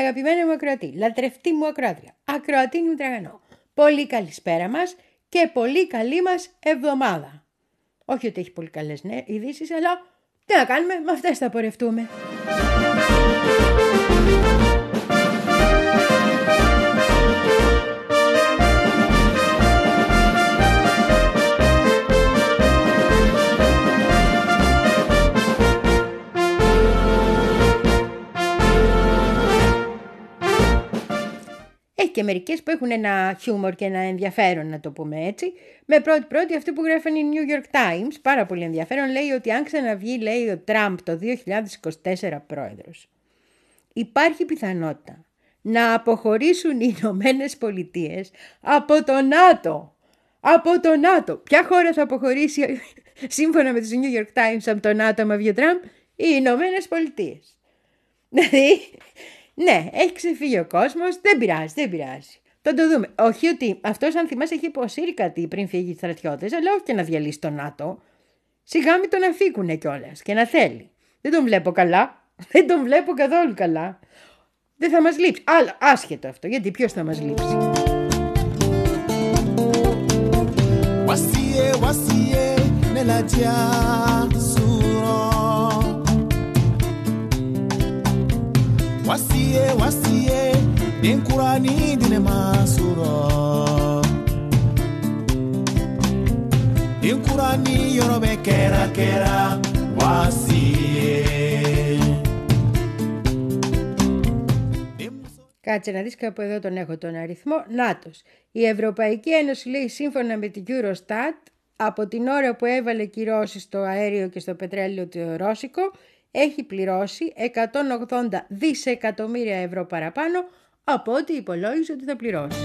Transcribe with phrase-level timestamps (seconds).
[0.00, 3.40] Πολύ αγαπημένο μου ακροατή, λατρευτή μου ακροάτρια, ακροατή μου τραγανό.
[3.74, 4.96] Πολύ καλησπέρα μας
[5.28, 7.44] και πολύ καλή μας εβδομάδα.
[8.04, 10.06] Όχι ότι έχει πολύ καλές ειδήσεις, αλλά
[10.46, 12.08] τι να κάνουμε, με αυτές θα πορευτούμε.
[32.00, 35.52] Έχει και μερικές που έχουν ένα χιούμορ και ένα ενδιαφέρον, να το πούμε έτσι.
[35.84, 39.64] Με πρώτη-πρώτη αυτή που γράφουν οι New York Times, πάρα πολύ ενδιαφέρον, λέει ότι αν
[39.64, 41.18] ξαναβγεί, λέει ο Τραμπ το
[42.22, 43.08] 2024 πρόεδρος,
[43.92, 45.24] υπάρχει πιθανότητα
[45.60, 49.94] να αποχωρήσουν οι Ηνωμένες Πολιτείες από το ΝΑΤΟ.
[50.40, 51.36] Από το ΝΑΤΟ.
[51.36, 52.80] Ποια χώρα θα αποχωρήσει
[53.38, 55.78] σύμφωνα με τους New York Times από το ΝΑΤΟ με βγει Τραμπ,
[56.16, 57.58] οι Ηνωμένες Πολιτείες.
[58.28, 58.80] Δηλαδή,
[59.62, 62.40] ναι, έχει ξεφύγει ο κόσμος, δεν πειράζει, δεν πειράζει.
[62.62, 63.08] Θα το δούμε.
[63.18, 66.92] Όχι ότι αυτός, αν θυμάσαι, έχει υποσύρει κάτι πριν φύγει οι στρατιώτες, αλλά όχι και
[66.92, 68.02] να διαλύσει το ΝΑΤΟ.
[68.62, 70.90] Σιγά μην τον αφήκουνε κιόλας και να θέλει.
[71.20, 72.22] Δεν τον βλέπω καλά.
[72.52, 73.98] Δεν τον βλέπω καθόλου καλά.
[74.76, 75.42] Δεν θα μας λείψει.
[75.44, 77.56] Αλλά άσχετο αυτό, γιατί ποιος θα μας λείψει;
[81.06, 82.50] Wasije, wasije,
[89.50, 90.52] wasiye wasiye
[91.02, 94.02] dinkurani dine masuro
[97.02, 99.60] dinkurani yorobe kera kera
[99.98, 100.80] wasiye
[105.62, 107.64] Κάτσε να δεις κάπου εδώ τον έχω τον αριθμό.
[107.68, 108.22] Νάτος.
[108.50, 113.78] Η Ευρωπαϊκή Ένωση λέει σύμφωνα με την Eurostat από την ώρα που έβαλε κυρώσεις στο
[113.78, 115.82] αέριο και στο πετρέλαιο το ρώσικο
[116.30, 117.32] έχει πληρώσει
[118.08, 120.44] 180 δισεκατομμύρια ευρώ παραπάνω
[120.84, 122.58] από ό,τι υπολόγισε ότι θα πληρώσει.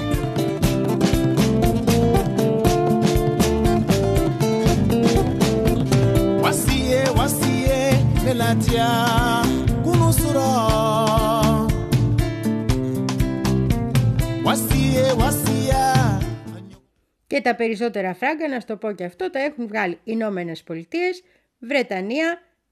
[17.27, 21.23] Και τα περισσότερα φράγκα, να στο πω και αυτό, τα έχουν βγάλει Ηνωμένες Πολιτείες,
[21.59, 22.41] Βρετανία,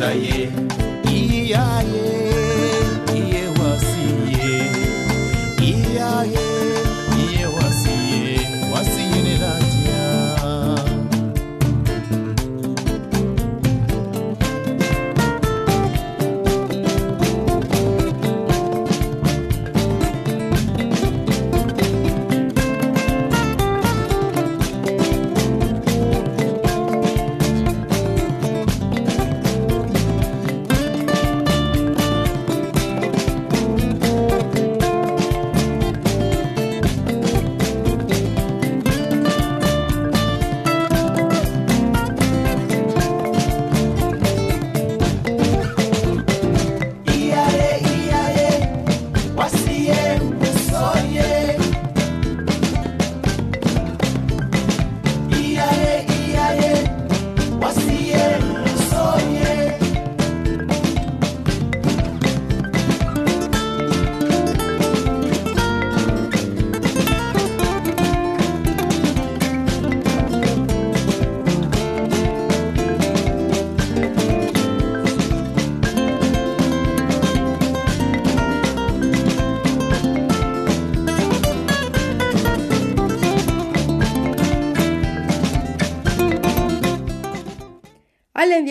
[0.00, 0.46] Iaiê,
[1.10, 2.27] iaie.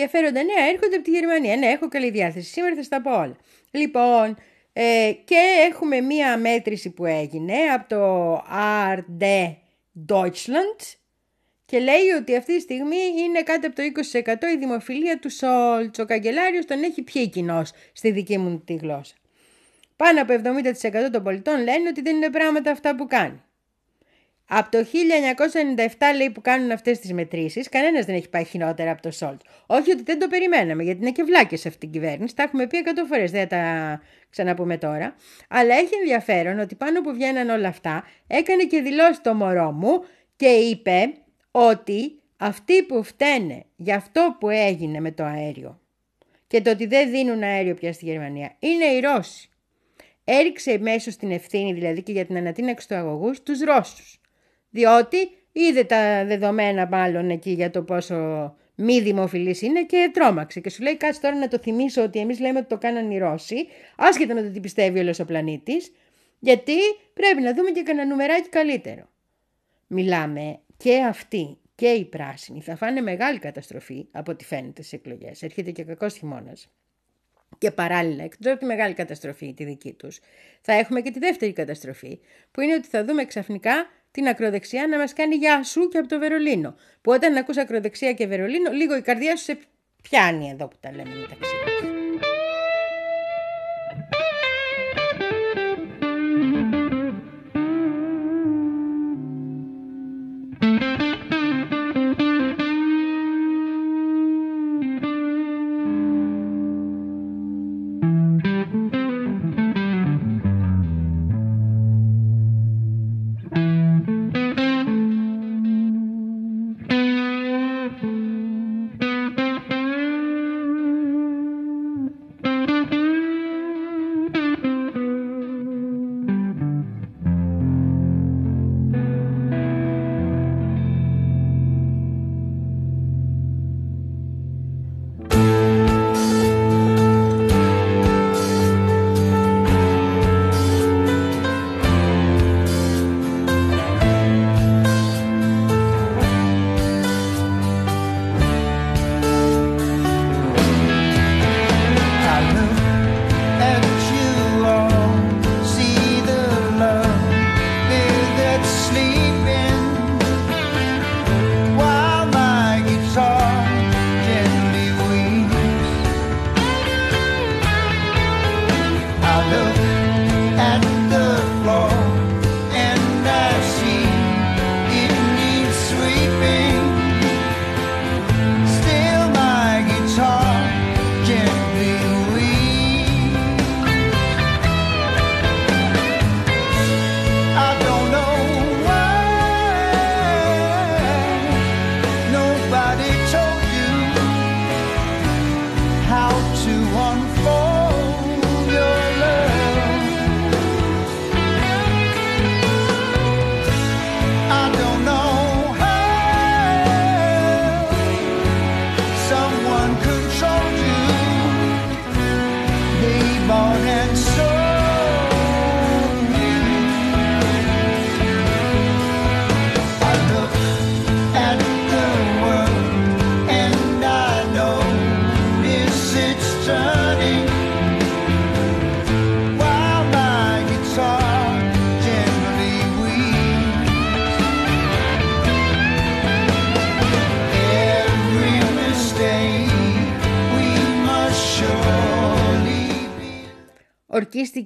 [0.08, 1.56] Ενδιαφέροντα νέα έρχονται από τη Γερμανία.
[1.56, 2.50] Ναι, έχω καλή διάθεση.
[2.50, 3.36] Σήμερα θα στα πω όλα.
[3.70, 4.36] Λοιπόν,
[4.72, 5.36] ε, και
[5.70, 9.24] έχουμε μία μέτρηση που έγινε από το ARD
[10.08, 10.96] Deutschland
[11.64, 15.98] και λέει ότι αυτή τη στιγμή είναι κάτω από το 20% η δημοφιλία του Σόλτς.
[15.98, 19.14] Ο καγκελάριος τον έχει πιει κοινός στη δική μου τη γλώσσα.
[19.96, 23.42] Πάνω από 70% των πολιτών λένε ότι δεν είναι πράγματα αυτά που κάνει.
[24.50, 29.02] Από το 1997 λέει που κάνουν αυτές τις μετρήσεις, κανένας δεν έχει πάει χειρότερα από
[29.02, 29.40] το Σόλτ.
[29.66, 32.34] Όχι ότι δεν το περιμέναμε, γιατί είναι και βλάκε αυτή την κυβέρνηση.
[32.34, 33.62] Τα έχουμε πει εκατό φορές, δεν τα
[34.30, 35.14] ξαναπούμε τώρα.
[35.48, 40.04] Αλλά έχει ενδιαφέρον ότι πάνω που βγαίναν όλα αυτά, έκανε και δηλώσεις το μωρό μου
[40.36, 41.12] και είπε
[41.50, 45.80] ότι αυτοί που φταίνε για αυτό που έγινε με το αέριο
[46.46, 49.48] και το ότι δεν δίνουν αέριο πια στη Γερμανία είναι οι Ρώσοι.
[50.24, 54.17] Έριξε μέσω στην ευθύνη δηλαδή και για την ανατείναξη του αγωγού στους Ρώσους.
[54.70, 55.16] Διότι
[55.52, 60.60] είδε τα δεδομένα μάλλον εκεί για το πόσο μη δημοφιλής είναι και τρόμαξε.
[60.60, 63.18] Και σου λέει: Κάτσε τώρα να το θυμίσω ότι εμείς λέμε ότι το κάναν οι
[63.18, 63.66] Ρώσοι,
[63.96, 65.92] άσχετα με το τι πιστεύει όλος ο πλανήτης,
[66.38, 66.74] γιατί
[67.14, 69.08] πρέπει να δούμε και κανένα νουμεράκι καλύτερο.
[69.86, 75.42] Μιλάμε και αυτοί και οι πράσινοι θα φάνε μεγάλη καταστροφή από ό,τι φαίνεται στις εκλογές.
[75.42, 76.68] Έρχεται και κακός χειμώνας.
[77.58, 80.20] Και παράλληλα, εκτός από τη μεγάλη καταστροφή τη δική τους,
[80.60, 83.86] θα έχουμε και τη δεύτερη καταστροφή, που είναι ότι θα δούμε ξαφνικά
[84.18, 86.74] την ακροδεξιά να μας κάνει γεια σου και από το Βερολίνο.
[87.00, 89.58] Που όταν ακούς ακροδεξιά και Βερολίνο, λίγο η καρδιά σου σε
[90.02, 91.54] πιάνει εδώ που τα λέμε μεταξύ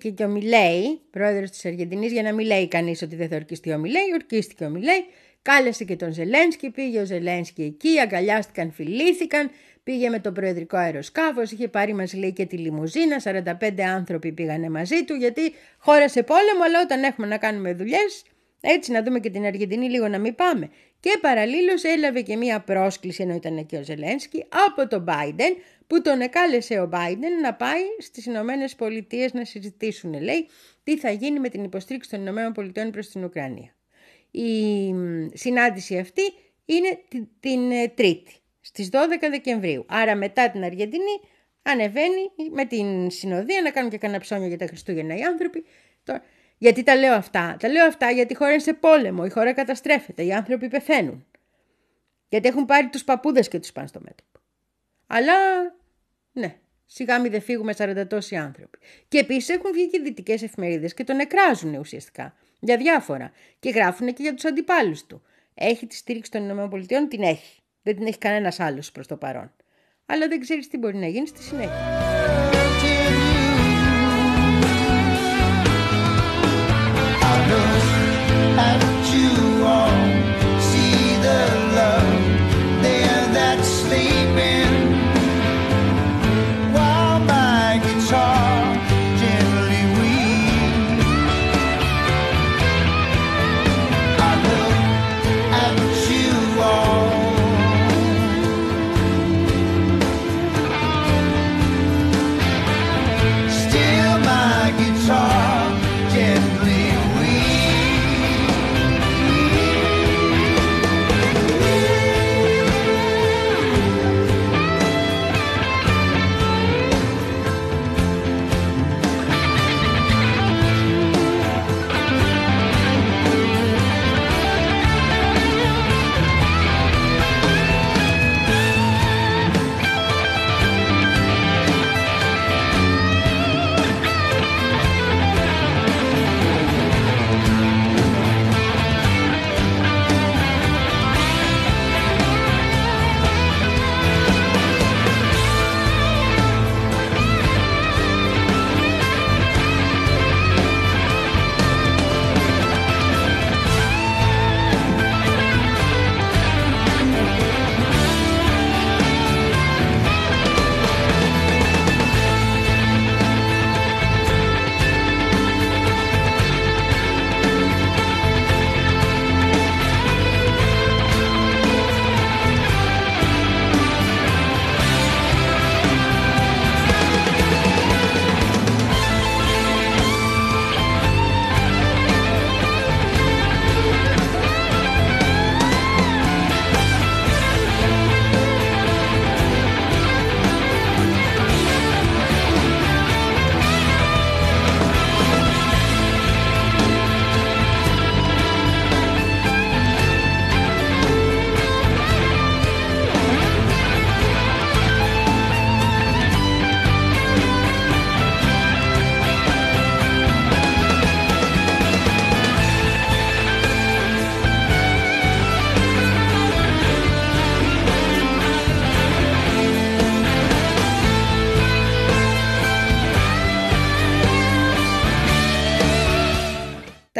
[0.03, 3.37] ορκίστηκε και ο Μιλέη, πρόεδρος της Αργεντινής, για να μην λέει κανείς ότι δεν θα
[3.37, 5.05] ορκιστεί ο Μιλέη, ορκίστηκε ο Μιλέη,
[5.43, 9.51] κάλεσε και τον Ζελένσκι, πήγε ο Ζελένσκι εκεί, αγκαλιάστηκαν, φιλήθηκαν,
[9.83, 13.17] πήγε με το προεδρικό αεροσκάφος, είχε πάρει μας λέει και τη λιμουζίνα,
[13.61, 18.25] 45 άνθρωποι πήγανε μαζί του, γιατί χώρα σε πόλεμο, αλλά όταν έχουμε να κάνουμε δουλειές,
[18.61, 20.71] έτσι να δούμε και την Αργεντινή λίγο να μην πάμε.
[21.01, 25.57] Και παραλλήλως έλαβε και μία πρόσκληση, ενώ ήταν και ο Ζελένσκι, από τον Biden,
[25.93, 30.49] που τον εκάλεσε ο Biden να πάει στις Ηνωμένες Πολιτείες να συζητήσουν, λέει,
[30.83, 33.75] τι θα γίνει με την υποστήριξη των Ηνωμένων Πολιτείων προς την Ουκρανία.
[34.31, 34.49] Η
[35.33, 36.23] συνάντηση αυτή
[36.65, 36.99] είναι
[37.41, 38.97] την ε, Τρίτη, στις 12
[39.31, 39.85] Δεκεμβρίου.
[39.89, 41.21] Άρα μετά την Αργεντινή
[41.63, 45.65] ανεβαίνει με την συνοδεία να κάνουν και κανένα ψώνιο για τα Χριστούγεννα οι άνθρωποι.
[46.59, 49.53] Γιατί τα λέω αυτά; Τα λέω αυτά γιατί η χώρα είναι σε πόλεμο, η χώρα
[49.53, 51.27] καταστρέφεται, οι άνθρωποι πεθαίνουν.
[52.29, 54.41] Γιατί έχουν πάρει τους παππούδες και τους πάνε στο μέτωπο.
[55.07, 55.33] Αλλά
[56.33, 58.79] ναι, σιγά μην δεν φύγουμε 40 τόσοι άνθρωποι.
[59.09, 63.33] Και επίσης έχουν βγει και δυτικές εφημερίδες και τον εκράζουν ουσιαστικά για διάφορα.
[63.59, 65.23] Και γράφουν και για τους αντιπάλους του.
[65.55, 67.61] Έχει τη στήριξη των ΗΠΑ, την έχει.
[67.83, 69.53] Δεν την έχει κανένας άλλος προς το παρόν.
[70.07, 72.01] Αλλά δεν ξέρεις τι μπορεί να γίνει στη συνέχεια.
[79.13, 79.52] you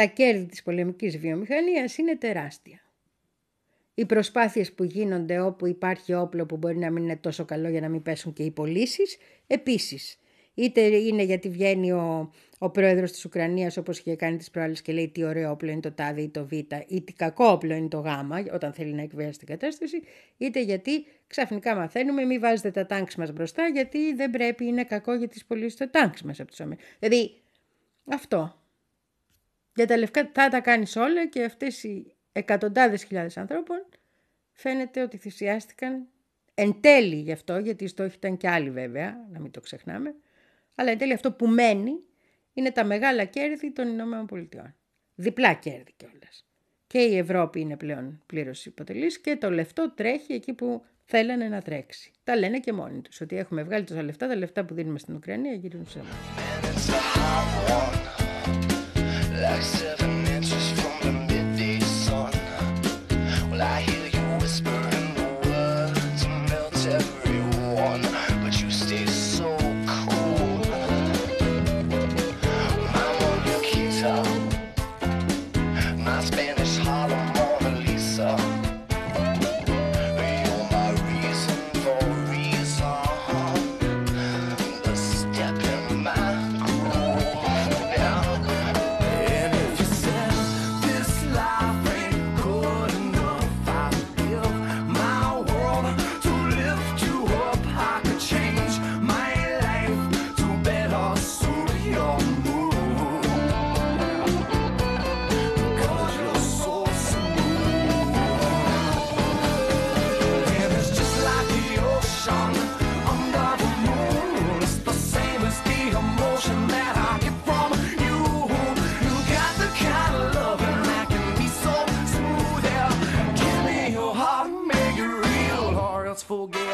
[0.03, 2.79] τα κέρδη της πολεμικής βιομηχανίας είναι τεράστια.
[3.93, 7.81] Οι προσπάθειες που γίνονται όπου υπάρχει όπλο που μπορεί να μην είναι τόσο καλό για
[7.81, 9.17] να μην πέσουν και οι πωλήσεις,
[9.47, 10.17] επίσης.
[10.53, 14.91] Είτε είναι γιατί βγαίνει ο, ο πρόεδρος της Ουκρανίας όπως είχε κάνει τις προάλλες και
[14.91, 16.51] λέει τι ωραίο όπλο είναι το τάδε ή το β
[16.87, 18.07] ή τι κακό όπλο είναι το γ
[18.53, 20.01] όταν θέλει να εκβιάσει την κατάσταση
[20.37, 25.13] είτε γιατί ξαφνικά μαθαίνουμε μην βάζετε τα τάγκς μας μπροστά γιατί δεν πρέπει είναι κακό
[25.13, 26.61] για τις πωλήσεις το τάγκς μας από τις
[26.99, 27.41] Δηλαδή
[28.05, 28.62] αυτό.
[29.75, 33.85] Για τα λευκά θα τα κάνεις όλα και αυτές οι εκατοντάδες χιλιάδες ανθρώπων
[34.51, 36.07] φαίνεται ότι θυσιάστηκαν
[36.53, 40.15] εν τέλει γι' αυτό, γιατί οι στόχοι ήταν και άλλοι βέβαια, να μην το ξεχνάμε,
[40.75, 41.99] αλλά εν τέλει αυτό που μένει
[42.53, 44.75] είναι τα μεγάλα κέρδη των Ηνωμένων Πολιτειών.
[45.15, 46.47] Διπλά κέρδη κιόλας.
[46.87, 51.61] Και η Ευρώπη είναι πλέον πλήρως υποτελής και το λεφτό τρέχει εκεί που θέλανε να
[51.61, 52.11] τρέξει.
[52.23, 55.15] Τα λένε και μόνοι τους ότι έχουμε βγάλει τόσα λεφτά, τα λεφτά που δίνουμε στην
[55.15, 55.99] Ουκρανία γυρίζουν σε
[59.63, 59.92] myself.
[126.23, 126.72] full gear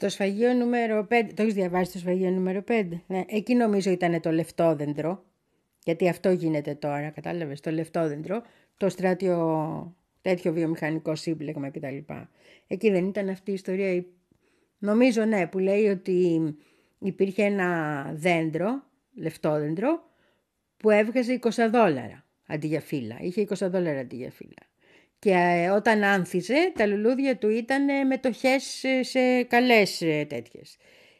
[0.00, 2.88] Στο σφαγείο νούμερο 5, το έχεις διαβάσει το σφαγείο νούμερο 5.
[3.06, 5.24] Ναι, εκεί νομίζω ήταν το λεφτόδεντρο,
[5.84, 8.42] γιατί αυτό γίνεται τώρα, κατάλαβες, το λεφτόδεντρο,
[8.76, 11.96] το στράτιο τέτοιο βιομηχανικό σύμπλεγμα κτλ.
[12.66, 14.04] Εκεί δεν ήταν αυτή η ιστορία,
[14.78, 16.40] νομίζω ναι, που λέει ότι
[16.98, 18.82] υπήρχε ένα δέντρο,
[19.14, 20.02] λεφτόδεντρο,
[20.76, 23.18] που έβγαζε 20 δόλαρα αντί για φύλλα.
[23.20, 24.69] Είχε 20 δόλαρα αντί για φύλλα.
[25.20, 30.76] Και ε, όταν άνθιζε, τα λουλούδια του ήταν μετοχές σε καλές ε, τέτοιες.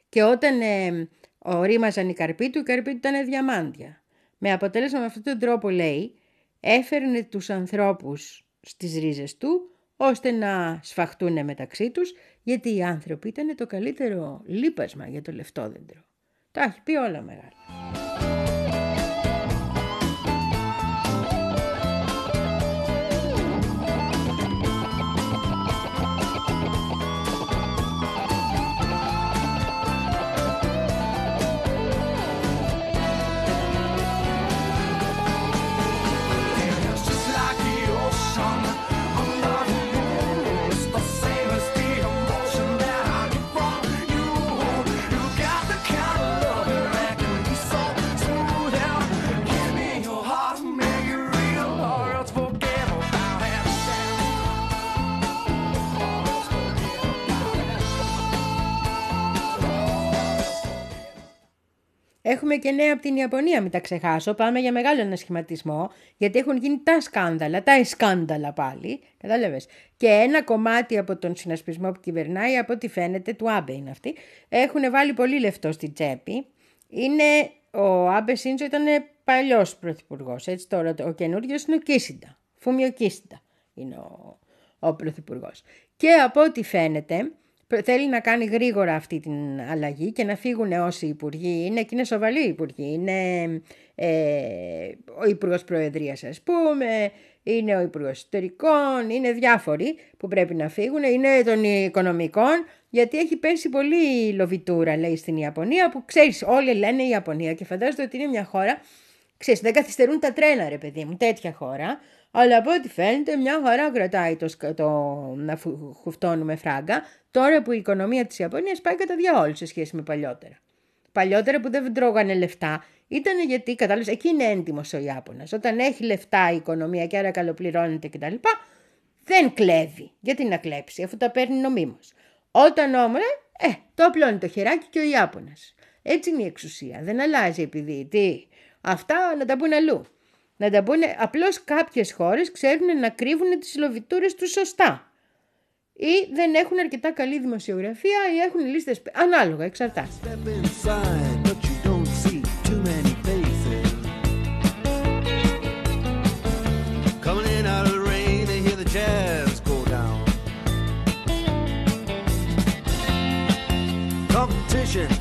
[0.09, 4.03] Και όταν ε, ορίμαζαν οι καρποί του, οι καρποί του ήταν διαμάντια.
[4.39, 6.15] Με αποτέλεσμα με αυτόν τον τρόπο, λέει,
[6.61, 13.57] έφερνε τους ανθρώπους στις ρίζες του, ώστε να σφαχτούν μεταξύ τους, γιατί οι άνθρωποι ήταν
[13.57, 16.01] το καλύτερο λίπασμα για το λεφτόδεντρο.
[16.53, 18.10] Τα έχει πει όλα μεγάλα.
[62.31, 64.35] Έχουμε και νέα από την Ιαπωνία, μην τα ξεχάσω.
[64.35, 69.01] Πάμε για μεγάλο ανασχηματισμό, γιατί έχουν γίνει τα σκάνδαλα, τα σκάνδαλα πάλι.
[69.17, 69.67] Κατάλαβες.
[69.97, 74.17] Και ένα κομμάτι από τον συνασπισμό που κυβερνάει, από ό,τι φαίνεται, του Άμπε είναι αυτή,
[74.49, 76.47] έχουν βάλει πολύ λεφτό στην τσέπη.
[76.89, 78.85] Είναι, ο Άμπε Σίντζο ήταν
[79.25, 80.47] παλιός πρωθυπουργός.
[80.47, 82.39] Έτσι τώρα ο καινούριος είναι ο Κίσιντα.
[82.55, 83.43] Φούμιο Κίσιντα
[83.75, 84.39] είναι ο,
[84.79, 85.63] ο πρωθυπουργός.
[85.97, 87.31] Και από ό,τι φαίνεται,
[87.85, 92.05] θέλει να κάνει γρήγορα αυτή την αλλαγή και να φύγουν όσοι υπουργοί είναι και είναι
[92.05, 92.93] σοβαροί υπουργοί.
[92.93, 93.43] Είναι
[93.95, 97.11] ε, ο Υπουργός Προεδρίας, ας πούμε,
[97.43, 103.37] είναι ο Υπουργός Ιστορικών, είναι διάφοροι που πρέπει να φύγουν, είναι των οικονομικών, γιατί έχει
[103.37, 108.17] πέσει πολύ λοβιτούρα, λέει, στην Ιαπωνία, που ξέρεις, όλοι λένε η Ιαπωνία και φαντάζομαι ότι
[108.17, 108.81] είναι μια χώρα,
[109.37, 113.61] ξέρεις, δεν καθυστερούν τα τρένα, ρε παιδί μου, τέτοια χώρα, αλλά από ό,τι φαίνεται μια
[113.65, 114.89] χαρά κρατάει το, το
[115.37, 115.59] να
[116.03, 120.59] χουφτώνουμε φράγκα, τώρα που η οικονομία της Ιαπωνίας πάει κατά διαόλου σε σχέση με παλιότερα.
[121.13, 125.53] Παλιότερα που δεν τρώγανε λεφτά ήταν γιατί, κατάλαβες, εκεί είναι έντιμος ο Ιάπωνας.
[125.53, 128.35] Όταν έχει λεφτά η οικονομία και άρα καλοπληρώνεται κτλ.,
[129.25, 130.11] δεν κλέβει.
[130.21, 132.13] Γιατί να κλέψει, αφού τα παίρνει νομίμως.
[132.51, 133.21] Όταν όμως,
[133.59, 135.75] ε, ε, το απλώνει το χεράκι και ο Ιάπωνας.
[136.03, 137.01] Έτσι είναι η εξουσία.
[137.03, 138.47] Δεν αλλάζει επειδή τι.
[138.81, 140.05] Αυτά να τα πούνε αλλού.
[140.61, 145.13] Να τα πούνε, απλώς κάποιες χώρες ξέρουν να κρύβουν τις λοβιτούρες τους σωστά.
[145.93, 150.09] Ή δεν έχουν αρκετά καλή δημοσιογραφία ή έχουν λίστες ανάλογα, εξαρτάται.
[164.97, 165.20] in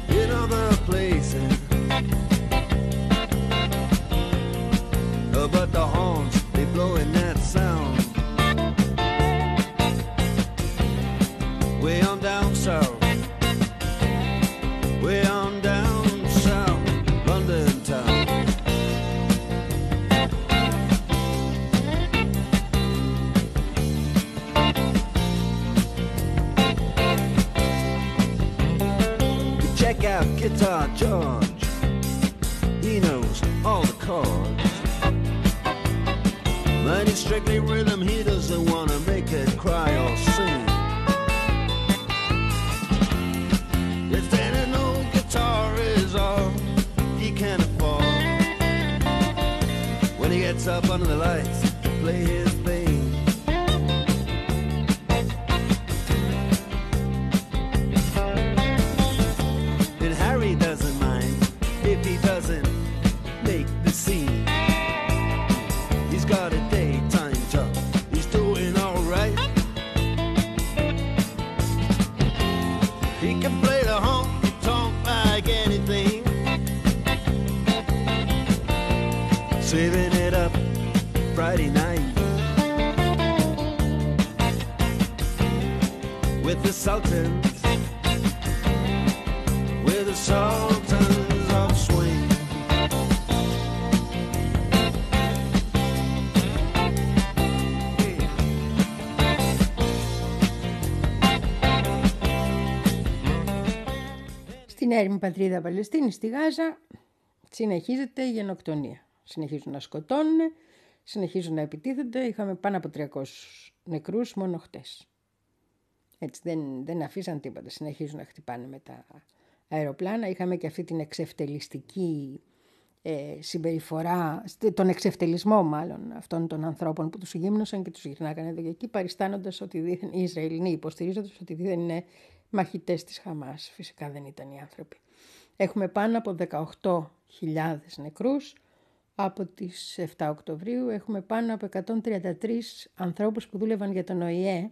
[30.50, 31.64] Guitar George.
[32.82, 34.64] He knows all the chords.
[36.84, 40.66] But he's strictly rhythm, he doesn't want to make it cry or sing.
[44.12, 46.50] If any no guitar is all
[47.18, 48.04] he can afford,
[50.18, 52.49] when he gets up under the lights play his
[105.00, 106.78] Στην έρημη πατρίδα Παλαιστίνης, στη Γάζα,
[107.50, 109.06] συνεχίζεται η γενοκτονία.
[109.24, 110.40] Συνεχίζουν να σκοτώνουν,
[111.04, 112.20] συνεχίζουν να επιτίθενται.
[112.20, 113.24] Είχαμε πάνω από 300
[113.84, 115.08] νεκρούς μόνο χτες.
[116.20, 117.70] Έτσι δεν, δεν αφήσαν τίποτα.
[117.70, 119.06] Συνεχίζουν να χτυπάνε με τα
[119.68, 120.28] αεροπλάνα.
[120.28, 122.42] Είχαμε και αυτή την εξευτελιστική
[123.02, 128.62] ε, συμπεριφορά, τον εξευτελισμό μάλλον αυτών των ανθρώπων που τους γύμνωσαν και τους γυρνάγανε εδώ
[128.62, 132.04] και εκεί παριστάνοντας ότι δίθεν, οι Ισραηλινοί υποστηρίζοντας ότι δίθεν είναι
[132.50, 133.70] μαχητές της Χαμάς.
[133.70, 134.98] Φυσικά δεν ήταν οι άνθρωποι.
[135.56, 138.56] Έχουμε πάνω από 18.000 νεκρούς.
[139.16, 142.62] Από τις 7 Οκτωβρίου έχουμε πάνω από 133
[142.96, 144.72] ανθρώπους που δούλευαν για τον ΟΗΕ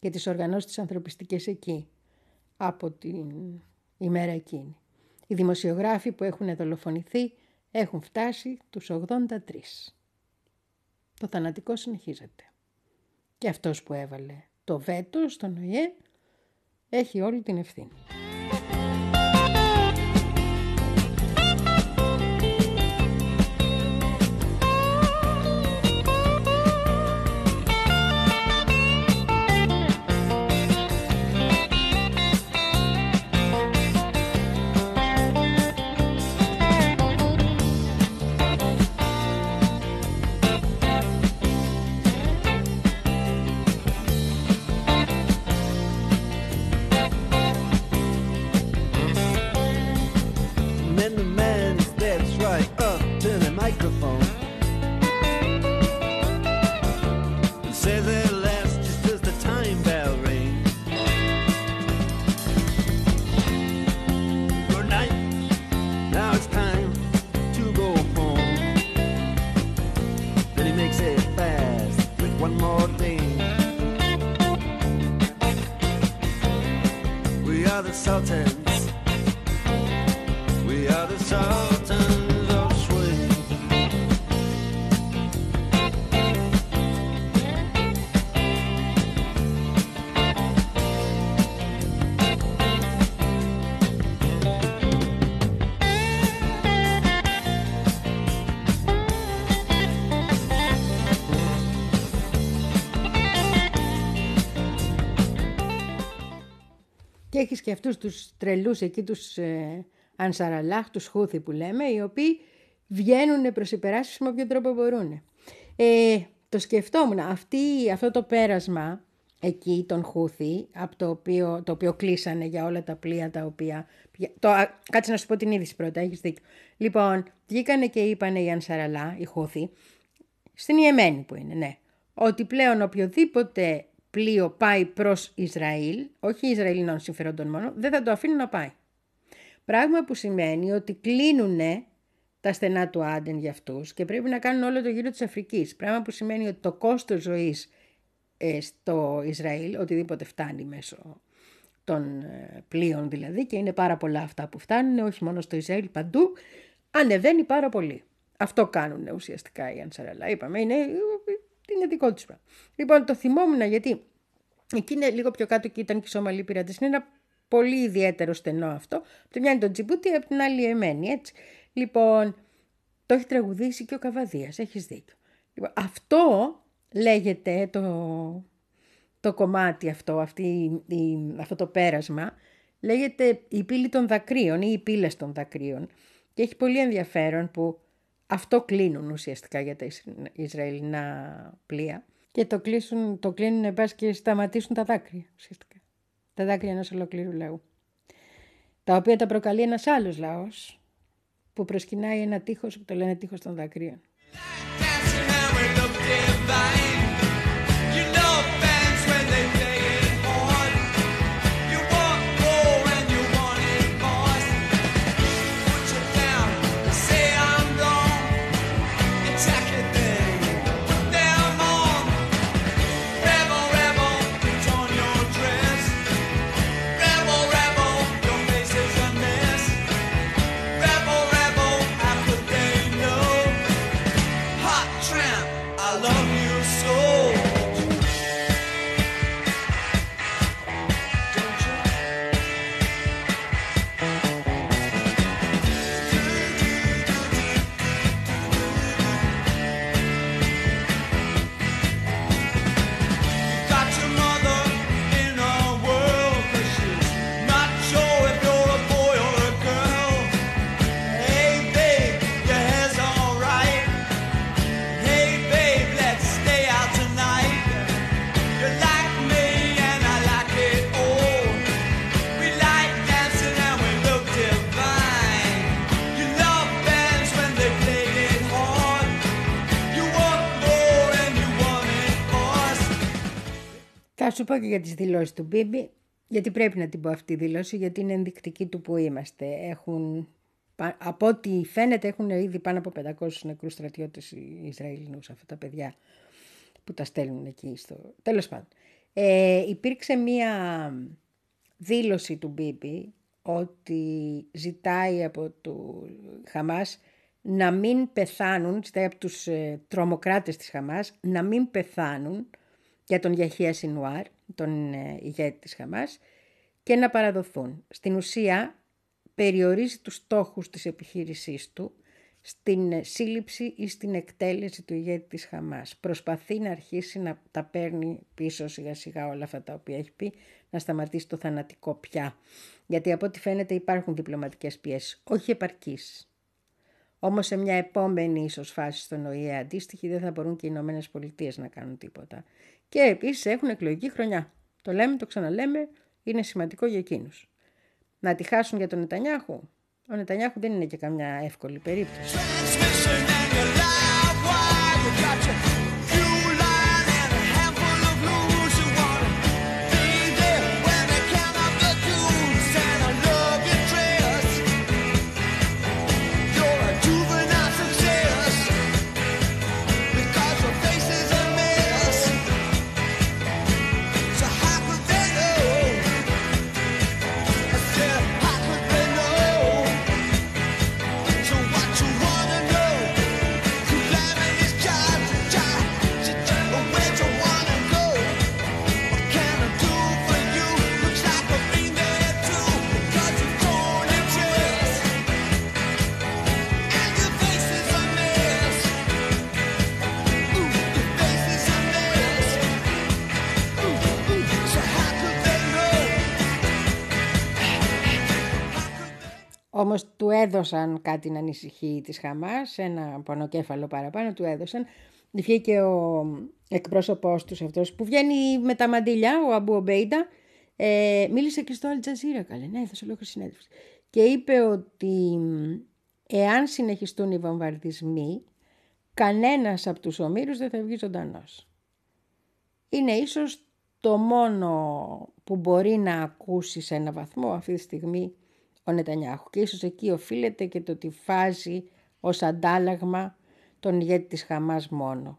[0.00, 1.88] και τις οργανώσεις της ανθρωπιστικές εκεί
[2.56, 3.32] από την
[3.98, 4.76] ημέρα εκείνη.
[5.26, 7.32] Οι δημοσιογράφοι που έχουν δολοφονηθεί
[7.70, 9.92] έχουν φτάσει τους 83.
[11.18, 12.44] Το θανατικό συνεχίζεται.
[13.38, 15.94] Και αυτός που έβαλε το βέτο στον ΟΗΕ
[16.88, 17.88] έχει όλη την ευθύνη.
[107.44, 109.84] Και αυτούς τους τρελούς εκεί τους ε,
[110.16, 112.40] Ανσαραλάχ, τους Χούθη που λέμε, οι οποίοι
[112.86, 115.22] βγαίνουν προς υπεράσπιση με όποιο τρόπο μπορούν.
[115.76, 116.18] Ε,
[116.48, 119.04] το σκεφτόμουν, αυτή, αυτό το πέρασμα
[119.40, 123.86] εκεί τον Χούθη, από το οποίο, το οποίο κλείσανε για όλα τα πλοία τα οποία...
[124.38, 124.48] Το,
[124.90, 126.44] κάτσε να σου πω την είδηση πρώτα, έχεις δίκιο.
[126.76, 129.70] Λοιπόν, βγήκανε και είπανε οι Ανσαραλά, οι Χούθη,
[130.54, 131.76] στην Ιεμένη που είναι, ναι,
[132.14, 138.36] ότι πλέον οποιοδήποτε πλοίο πάει προς Ισραήλ, όχι Ισραηλινών συμφερόντων μόνο, δεν θα το αφήνουν
[138.36, 138.72] να πάει.
[139.64, 141.60] Πράγμα που σημαίνει ότι κλείνουν
[142.40, 145.76] τα στενά του Άντεν για αυτούς και πρέπει να κάνουν όλο το γύρο της Αφρικής.
[145.76, 147.68] Πράγμα που σημαίνει ότι το κόστος ζωής
[148.36, 151.20] ε, στο Ισραήλ, οτιδήποτε φτάνει μέσω
[151.84, 155.88] των ε, πλοίων δηλαδή και είναι πάρα πολλά αυτά που φτάνουν, όχι μόνο στο Ισραήλ,
[155.88, 156.32] παντού,
[156.90, 158.02] ανεβαίνει πάρα πολύ.
[158.38, 160.28] Αυτό κάνουν ουσιαστικά οι Ανσαραλά.
[160.28, 160.74] Είπαμε, είναι,
[161.74, 162.44] είναι δικό τους πράγμα.
[162.76, 164.04] Λοιπόν, το θυμόμουν γιατί
[164.76, 166.74] εκεί είναι λίγο πιο κάτω και ήταν και οι Σομαλοί πειρατέ.
[166.80, 167.06] Είναι ένα
[167.48, 168.96] πολύ ιδιαίτερο στενό αυτό.
[168.96, 171.32] Από τη μια είναι το Τζιμπούτι, από την άλλη η Εμένη, έτσι.
[171.72, 172.36] Λοιπόν,
[173.06, 174.58] το έχει τραγουδήσει και ο Καβαδίας.
[174.58, 175.14] Έχεις δίκιο.
[175.54, 176.54] Λοιπόν, αυτό
[176.92, 178.44] λέγεται το,
[179.20, 182.32] το κομμάτι αυτό, αυτή, η, αυτό το πέρασμα,
[182.80, 185.88] λέγεται η πύλη των δακρύων ή οι πύλες των δακρύων.
[186.34, 187.80] Και έχει πολύ ενδιαφέρον που
[188.26, 189.86] αυτό κλείνουν ουσιαστικά για τα
[190.32, 192.04] Ισραηλινά πλοία.
[192.32, 195.76] Και το, κλείσουν, το κλείνουν πας και σταματήσουν τα δάκρυα ουσιαστικά.
[196.34, 197.62] Τα δάκρυα ενός ολοκλήρου λαού.
[198.84, 200.80] Τα οποία τα προκαλεί ένας άλλος λαός
[201.52, 204.00] που προσκυνάει ένα τείχος που το λένε τείχος των δακρύων.
[284.46, 285.90] Πω και για τις δηλώσεις του Μπίμπι,
[286.28, 289.46] γιατί πρέπει να την πω αυτή τη δήλωση, γιατί είναι ενδεικτική του που είμαστε.
[289.60, 290.28] Έχουν,
[290.98, 295.94] από ό,τι φαίνεται έχουν ήδη πάνω από 500 νεκρούς στρατιώτες Ισραηλινούς αυτά τα παιδιά
[296.84, 298.14] που τα στέλνουν εκεί στο...
[298.22, 298.66] Τέλος πάντων.
[299.12, 300.50] Ε, υπήρξε μία
[301.76, 306.06] δήλωση του Μπίμπι ότι ζητάει από του
[306.48, 307.00] Χαμάς
[307.42, 312.46] να μην πεθάνουν, ζητάει από τους ε, τρομοκράτες της Χαμάς να μην πεθάνουν
[313.06, 316.18] για τον Γιαχία Σινουάρ, τον ε, ηγέτη της Χαμάς,
[316.82, 317.84] και να παραδοθούν.
[317.88, 318.74] Στην ουσία
[319.34, 321.92] περιορίζει τους στόχους της επιχείρησής του
[322.40, 325.96] στην ε, σύλληψη ή στην εκτέλεση του ηγέτη της Χαμάς.
[325.96, 330.32] Προσπαθεί να αρχίσει να τα παίρνει πίσω σιγά σιγά όλα αυτά τα οποία έχει πει,
[330.70, 332.36] να σταματήσει το θανατικό πια.
[332.86, 336.30] Γιατί από ό,τι φαίνεται υπάρχουν διπλωματικές πιέσεις, όχι επαρκείς.
[337.18, 341.08] Όμως σε μια επόμενη ίσω φάση στον ΟΗΕ αντίστοιχη δεν θα μπορούν και οι Ηνωμένες
[341.08, 342.44] Πολιτείες να κάνουν τίποτα.
[342.96, 344.52] Και επίσης έχουν εκλογική χρονιά.
[344.82, 345.88] Το λέμε, το ξαναλέμε,
[346.22, 347.48] είναι σημαντικό για εκείνους.
[348.18, 349.60] Να τη χάσουν για τον Νετανιάχου.
[350.10, 352.36] Ο Νετανιάχου δεν είναι και καμιά εύκολη περίπτωση.
[410.26, 414.86] Του έδωσαν κάτι να ανησυχεί της Χαμάς, ένα πονοκέφαλο παραπάνω του έδωσαν.
[415.30, 416.26] Βγήκε ο
[416.68, 420.26] εκπρόσωπός τους αυτός που βγαίνει με τα μαντήλια, ο Αμπού Ομπέιντα,
[420.76, 423.68] ε, μίλησε και στο Αλτζαζίρα, καλέ, ναι, θα σε λέω συνέντευξη.
[424.10, 425.38] Και είπε ότι
[426.26, 428.42] εάν συνεχιστούν οι βομβαρδισμοί,
[429.14, 431.68] κανένας από τους ομήρους δεν θα βγει ζωντανός.
[432.88, 433.62] Είναι ίσως
[434.00, 438.32] το μόνο που μπορεί να ακούσει σε ένα βαθμό αυτή τη στιγμή
[438.86, 439.50] ο Νετανιάχου.
[439.50, 441.84] Και ίσως εκεί οφείλεται και το ότι φάζει
[442.20, 443.36] ως αντάλλαγμα
[443.80, 445.38] τον ηγέτη της Χαμάς μόνο.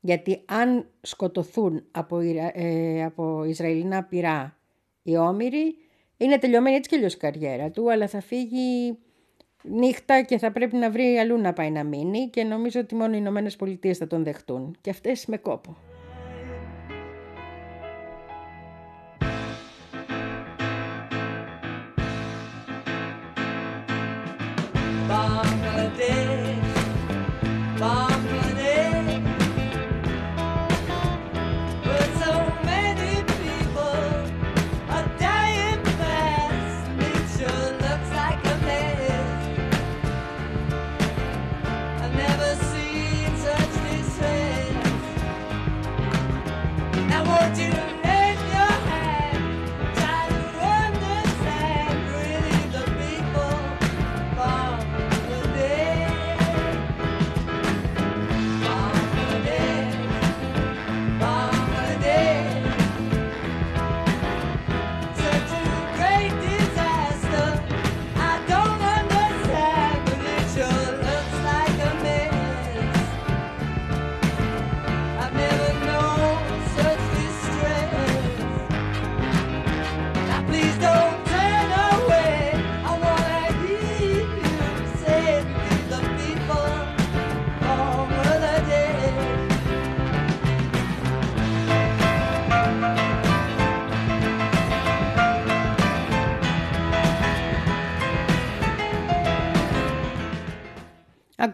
[0.00, 2.18] Γιατί αν σκοτωθούν από,
[2.52, 4.56] ε, από Ισραηλινά πυρά
[5.02, 5.76] οι όμοιροι,
[6.16, 8.98] είναι τελειωμένη έτσι και αλλιώς η καριέρα του, αλλά θα φύγει
[9.62, 13.14] νύχτα και θα πρέπει να βρει αλλού να πάει να μείνει και νομίζω ότι μόνο
[13.14, 14.76] οι Ηνωμένες Πολιτείες θα τον δεχτούν.
[14.80, 15.89] Και αυτές με κόπο.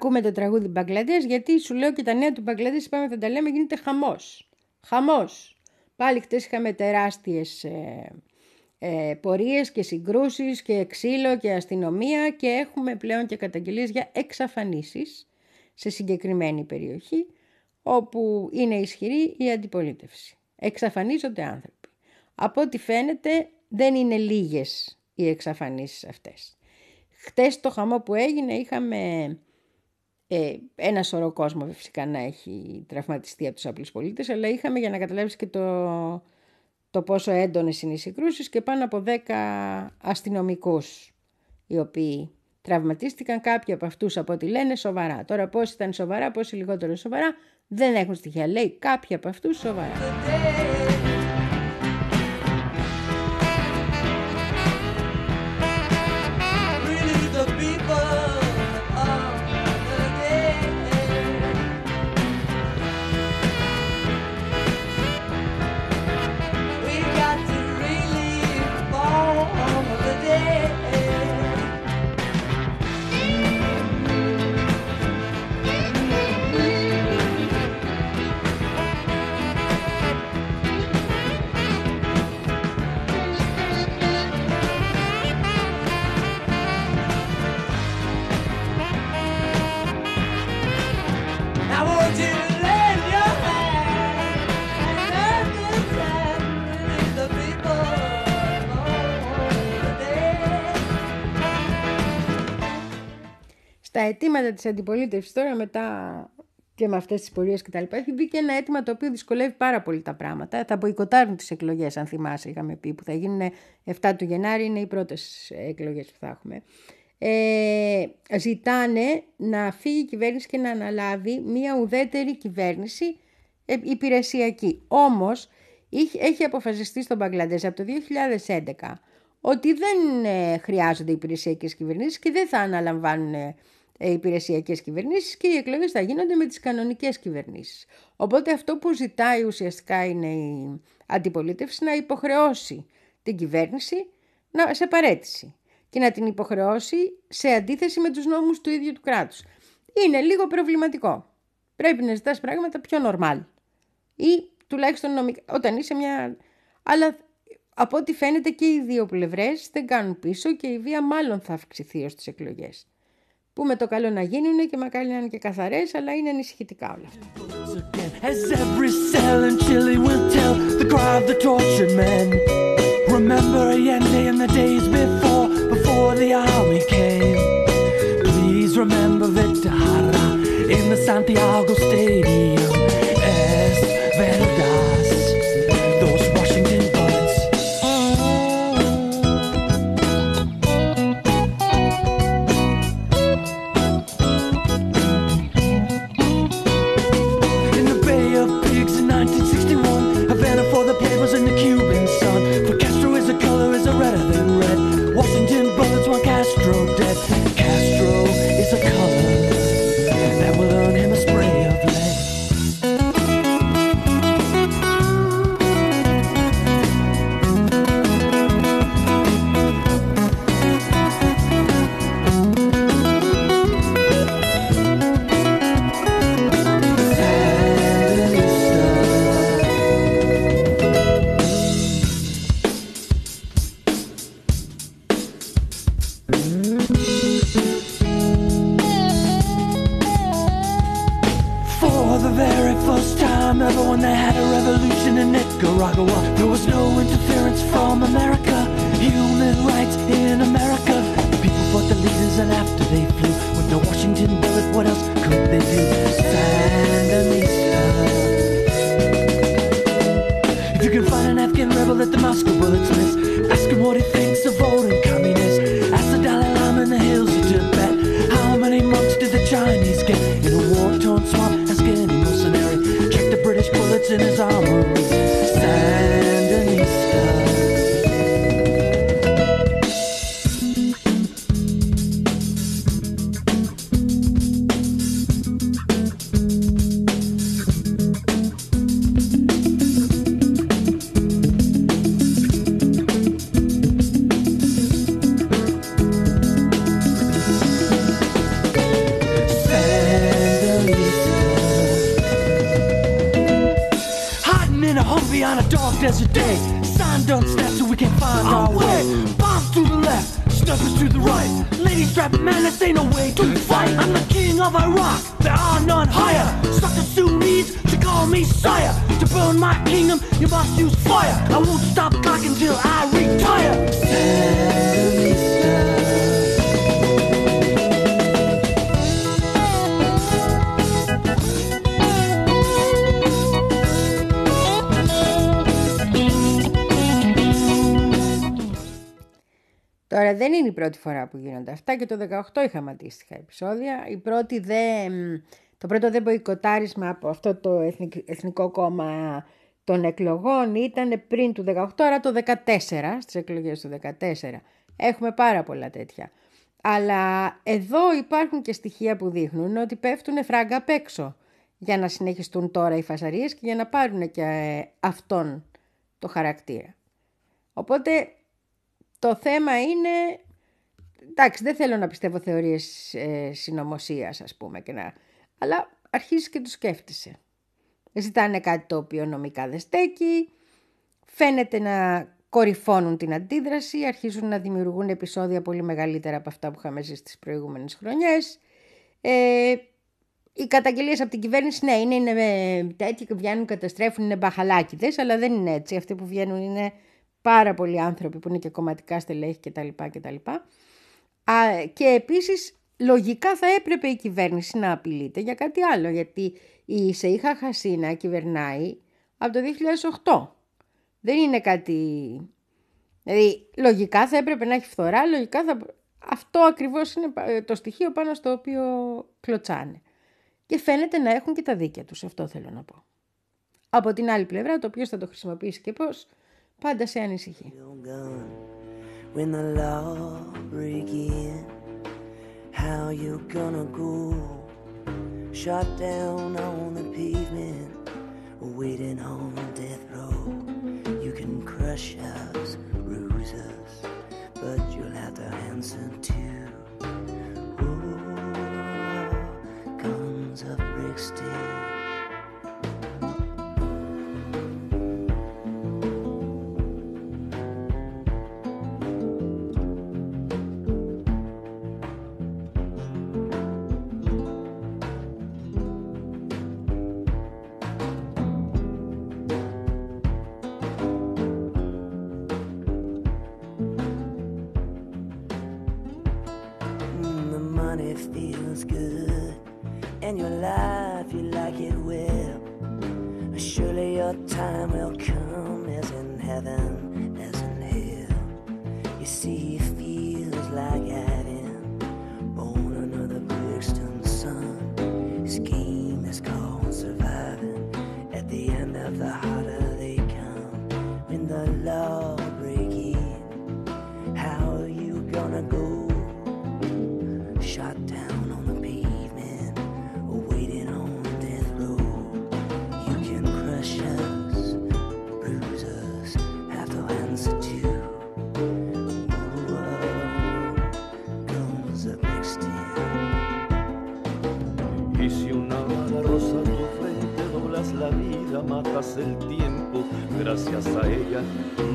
[0.06, 3.28] Ακούμε το τραγούδι Μπαγκλαντές γιατί σου λέω και τα νέα του Μπαγκλαντές πάμε θα τα
[3.28, 4.48] λέμε γίνεται χαμός.
[4.86, 5.56] Χαμός.
[5.96, 8.12] Πάλι χτες είχαμε τεράστιες ε,
[8.78, 15.28] ε, πορείες και συγκρούσεις και ξύλο και αστυνομία και έχουμε πλέον και καταγγελίες για εξαφανίσεις
[15.74, 17.26] σε συγκεκριμένη περιοχή
[17.82, 20.36] όπου είναι ισχυρή η αντιπολίτευση.
[20.56, 21.88] Εξαφανίζονται άνθρωποι.
[22.34, 26.56] Από ό,τι φαίνεται δεν είναι λίγες οι εξαφανίσεις αυτές.
[27.10, 29.38] Χτες το χαμό που έγινε είχαμε
[30.28, 34.90] ε, ένα σωρό κόσμο φυσικά να έχει τραυματιστεί από τους απλούς πολίτες, αλλά είχαμε για
[34.90, 36.22] να καταλάβεις και το,
[36.90, 39.10] το πόσο έντονες είναι οι συγκρούσεις και πάνω από 10
[40.02, 41.14] αστυνομικούς
[41.66, 42.30] οι οποίοι
[42.62, 45.24] τραυματίστηκαν κάποιοι από αυτούς από ό,τι λένε σοβαρά.
[45.24, 47.34] Τώρα πώς ήταν σοβαρά, πώς λιγότερο σοβαρά
[47.66, 48.46] δεν έχουν στοιχεία.
[48.46, 49.94] Λέει κάποιοι από αυτούς σοβαρά.
[104.06, 105.84] Αιτήματα της αντιπολίτευσης τώρα μετά
[106.74, 109.10] και με αυτές τις πορείες και τα λοιπά έχει μπει και ένα αίτημα το οποίο
[109.10, 110.64] δυσκολεύει πάρα πολύ τα πράγματα.
[110.68, 113.52] Θα μποϊκοτάρουν τις εκλογές αν θυμάσαι είχαμε πει που θα γίνουν
[114.00, 116.62] 7 του Γενάρη είναι οι πρώτες εκλογές που θα έχουμε.
[117.18, 118.06] Ε,
[118.38, 123.16] ζητάνε να φύγει η κυβέρνηση και να αναλάβει μια ουδέτερη κυβέρνηση
[123.64, 124.82] ε, υπηρεσιακή.
[124.88, 125.48] Όμως
[126.20, 127.84] έχει αποφασιστεί στον Μπαγκλαντές από το
[128.46, 128.92] 2011
[129.40, 133.54] ότι δεν ε, χρειάζονται υπηρεσιακές κυβερνήσεις και δεν θα αναλαμβάνουν
[133.98, 137.86] ε, υπηρεσιακές κυβερνήσεις και οι εκλογές θα γίνονται με τις κανονικές κυβερνήσεις.
[138.16, 142.86] Οπότε αυτό που ζητάει ουσιαστικά είναι η αντιπολίτευση να υποχρεώσει
[143.22, 144.10] την κυβέρνηση
[144.50, 145.54] να, σε παρέτηση
[145.88, 146.96] και να την υποχρεώσει
[147.28, 149.42] σε αντίθεση με τους νόμους του ίδιου του κράτους.
[150.04, 151.34] Είναι λίγο προβληματικό.
[151.76, 153.42] Πρέπει να ζητάς πράγματα πιο νορμάλ
[154.16, 156.36] ή τουλάχιστον νομικά, όταν είσαι μια...
[156.82, 157.16] Αλλά
[157.74, 161.52] από ό,τι φαίνεται και οι δύο πλευρές δεν κάνουν πίσω και η βία μάλλον θα
[161.52, 162.86] αυξηθεί ως τις εκλογές.
[163.56, 166.96] Που με το καλό να γίνουν και μακάρι να είναι και καθαρές, αλλά είναι ανησυχητικά
[166.98, 167.26] όλα αυτά.
[173.16, 175.46] Remember Allende in the days before,
[236.26, 236.38] For
[242.18, 246.98] the very first time ever when they had a revolution in Nicaragua, there was no
[246.98, 248.64] interference from America.
[248.98, 250.94] Human rights in America.
[251.30, 253.32] The people fought the leaders and after they flew.
[253.56, 255.86] With no Washington bullet, what else could they do?
[256.22, 257.82] Sandinista.
[260.74, 263.14] If you can find an Afghan rebel, at the Moscow bullets miss.
[263.50, 264.35] Ask him what he thinks.
[274.08, 274.48] Es verdad.
[274.48, 274.55] δεν
[342.64, 344.06] είχαμε αντίστοιχα επεισόδια.
[344.08, 345.12] Η πρώτη δεν,
[345.78, 347.92] το πρώτο δεν μποϊκοτάρισμα από αυτό το
[348.24, 349.44] Εθνικό Κόμμα
[349.84, 352.62] των εκλογών ήταν πριν του 18, άρα το 14,
[353.18, 354.10] στις εκλογές του 14.
[354.96, 356.30] Έχουμε πάρα πολλά τέτοια.
[356.82, 361.36] Αλλά εδώ υπάρχουν και στοιχεία που δείχνουν ότι πέφτουν φράγκα απ' έξω
[361.78, 365.64] για να συνεχιστούν τώρα οι φασαρίες και για να πάρουν και αυτόν
[366.18, 366.94] το χαρακτήρα.
[367.72, 368.28] Οπότε
[369.18, 370.40] το θέμα είναι,
[371.38, 375.12] εντάξει δεν θέλω να πιστεύω θεωρίες ε, συνωμοσίας ας πούμε και να,
[375.58, 377.38] αλλά αρχίζεις και το σκέφτεσαι.
[378.12, 380.48] Ζητάνε κάτι το οποίο νομικά δεν στέκει,
[381.26, 387.02] φαίνεται να κορυφώνουν την αντίδραση, αρχίζουν να δημιουργούν επεισόδια πολύ μεγαλύτερα από αυτά που είχαμε
[387.02, 388.58] ζήσει στις προηγούμενες χρονιές.
[389.20, 389.74] Ε,
[390.52, 395.38] οι καταγγελίες από την κυβέρνηση, ναι, είναι, είναι τέτοιοι που βγαίνουν, καταστρέφουν, είναι μπαχαλάκιδες, αλλά
[395.38, 395.96] δεν είναι έτσι.
[395.96, 396.92] Αυτοί που βγαίνουν είναι
[397.42, 399.88] πάρα πολλοί άνθρωποι που είναι και κομματικά στελέχη κτλ.
[399.96, 400.34] κτλ.
[401.50, 406.52] Α, και επίσης λογικά θα έπρεπε η κυβέρνηση να απειλείται για κάτι άλλο, γιατί
[406.84, 408.96] η Σεϊχα Χασίνα κυβερνάει
[409.38, 409.60] από το
[410.24, 410.48] 2008.
[411.20, 412.40] Δεν είναι κάτι...
[413.22, 415.78] Δηλαδή, λογικά θα έπρεπε να έχει φθορά, λογικά θα...
[416.18, 417.32] Αυτό ακριβώς είναι
[417.62, 418.82] το στοιχείο πάνω στο οποίο
[419.40, 420.00] κλωτσάνε.
[420.66, 423.04] Και φαίνεται να έχουν και τα δίκαια τους, αυτό θέλω να πω.
[423.90, 426.26] Από την άλλη πλευρά, το οποίο θα το χρησιμοποιήσει και πώς,
[426.80, 427.72] πάντα σε ανησυχεί.
[429.36, 430.38] When the law
[430.70, 431.66] begin,
[432.72, 434.34] how you gonna go?
[435.52, 438.08] Shot down on the pavement,
[438.60, 440.64] waiting on death row.
[441.22, 444.06] You can crush us, bruise us,
[444.54, 446.68] but you'll have to answer too.
[447.78, 448.08] Oh,
[449.98, 451.46] guns of Brixton.
[451.56, 451.85] money
[480.36, 481.05] your life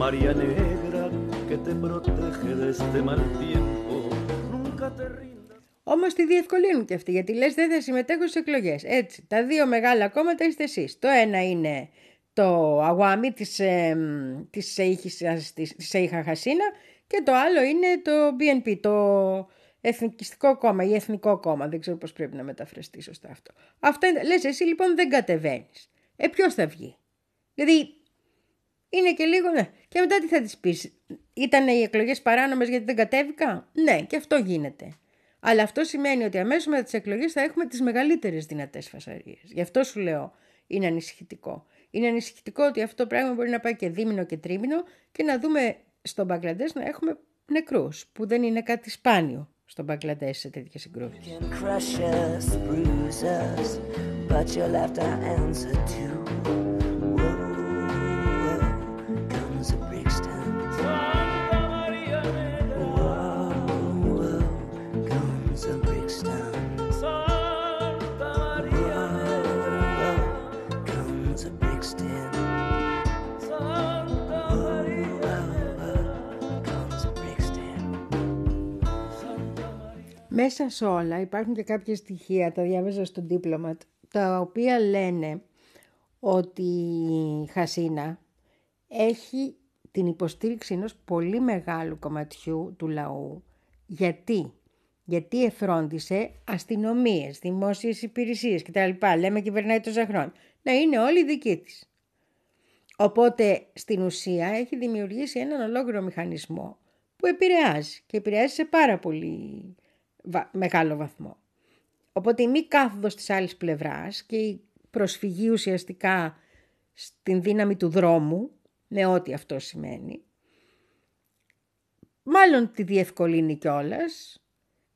[0.04, 1.04] María Negra,
[1.48, 3.94] que te protege de este mal tiempo,
[4.54, 5.60] nunca te rindas.
[5.84, 8.84] Όμως τη διευκολύνουν και αυτοί, γιατί λες δεν θα συμμετέχω στις εκλογές.
[8.84, 11.00] Έτσι, τα δύο μεγάλα κόμματα είστε εσείς.
[11.00, 11.90] Το ένα είναι
[12.34, 13.98] το αγουάμι της ε,
[14.50, 15.18] της Σεΐχης-
[15.54, 16.66] της- της Σέιχα Χασίνα
[17.08, 19.50] και το άλλο είναι το BNP, το
[19.82, 21.68] Εθνικιστικό κόμμα ή Εθνικό κόμμα.
[21.68, 23.52] Δεν ξέρω πώς πρέπει να μεταφραστεί σωστά αυτό.
[23.80, 25.90] Αυτό είναι, λες εσύ λοιπόν δεν κατεβαίνεις.
[26.16, 26.96] Ε ποιος θα βγει;
[27.54, 27.96] Δηλαδή
[28.90, 29.70] είναι και λίγο, ναι.
[29.92, 30.92] Και μετά τι θα της πεις;
[31.34, 34.96] Ήταν οι εκλογές παράνομες γιατί δεν κατέβηκα; Ναι, και αυτό γίνεται.
[35.40, 39.42] Αλλά αυτό σημαίνει ότι αμέσως μετά τις εκλογές θα έχουμε τις μεγαλύτερες δυνατές φασαρίες.
[39.44, 40.34] Γι' αυτό σου λέω
[40.68, 41.66] είναι ανησυχητικό.
[41.90, 45.40] Είναι ανησυχητικό ότι αυτό το πράγμα μπορεί να πάει και δίμηνο και τρίμηνο και να
[45.40, 50.82] δούμε στον Μπαγκλαντές να έχουμε νεκρούς, που δεν είναι κάτι σπάνιο στον Μπαγκλαντές σε τέτοιες
[50.82, 51.38] συγκρούσεις.
[51.40, 53.80] can crush us, bruise us,
[54.30, 55.06] but you'll have to
[55.38, 56.61] answer to.
[80.34, 83.76] Μέσα σε όλα υπάρχουν και κάποια στοιχεία, τα διάβαζα στο Diplomat,
[84.12, 85.42] τα οποία λένε
[86.20, 88.20] ότι η Χασίνα
[88.88, 89.56] έχει
[89.92, 93.44] την υποστήριξη ενός πολύ μεγάλου κομματιού του λαού.
[93.86, 94.54] Γιατί;
[95.04, 98.90] Γιατί εφρόντισε αστυνομίες, δημόσιες υπηρεσίες κτλ.
[99.20, 100.34] Λέμε κυβερνάει τόσα χρόνια.
[100.62, 101.90] Να είναι όλοι δικοί της.
[102.98, 106.78] Οπότε στην ουσία έχει δημιουργήσει έναν ολόκληρο μηχανισμό
[107.16, 109.81] που επηρεάζει και επηρεάζει σε πάρα πολύ βα-
[110.52, 111.38] μεγάλο βαθμό.
[112.12, 116.38] Οπότε η μη κάθοδος της άλλης πλευράς και η προσφυγή ουσιαστικά
[116.94, 118.52] στην δύναμη του δρόμου,
[118.88, 120.24] με ό,τι αυτό σημαίνει,
[122.24, 124.36] μάλλον τη διευκολύνει κιόλας.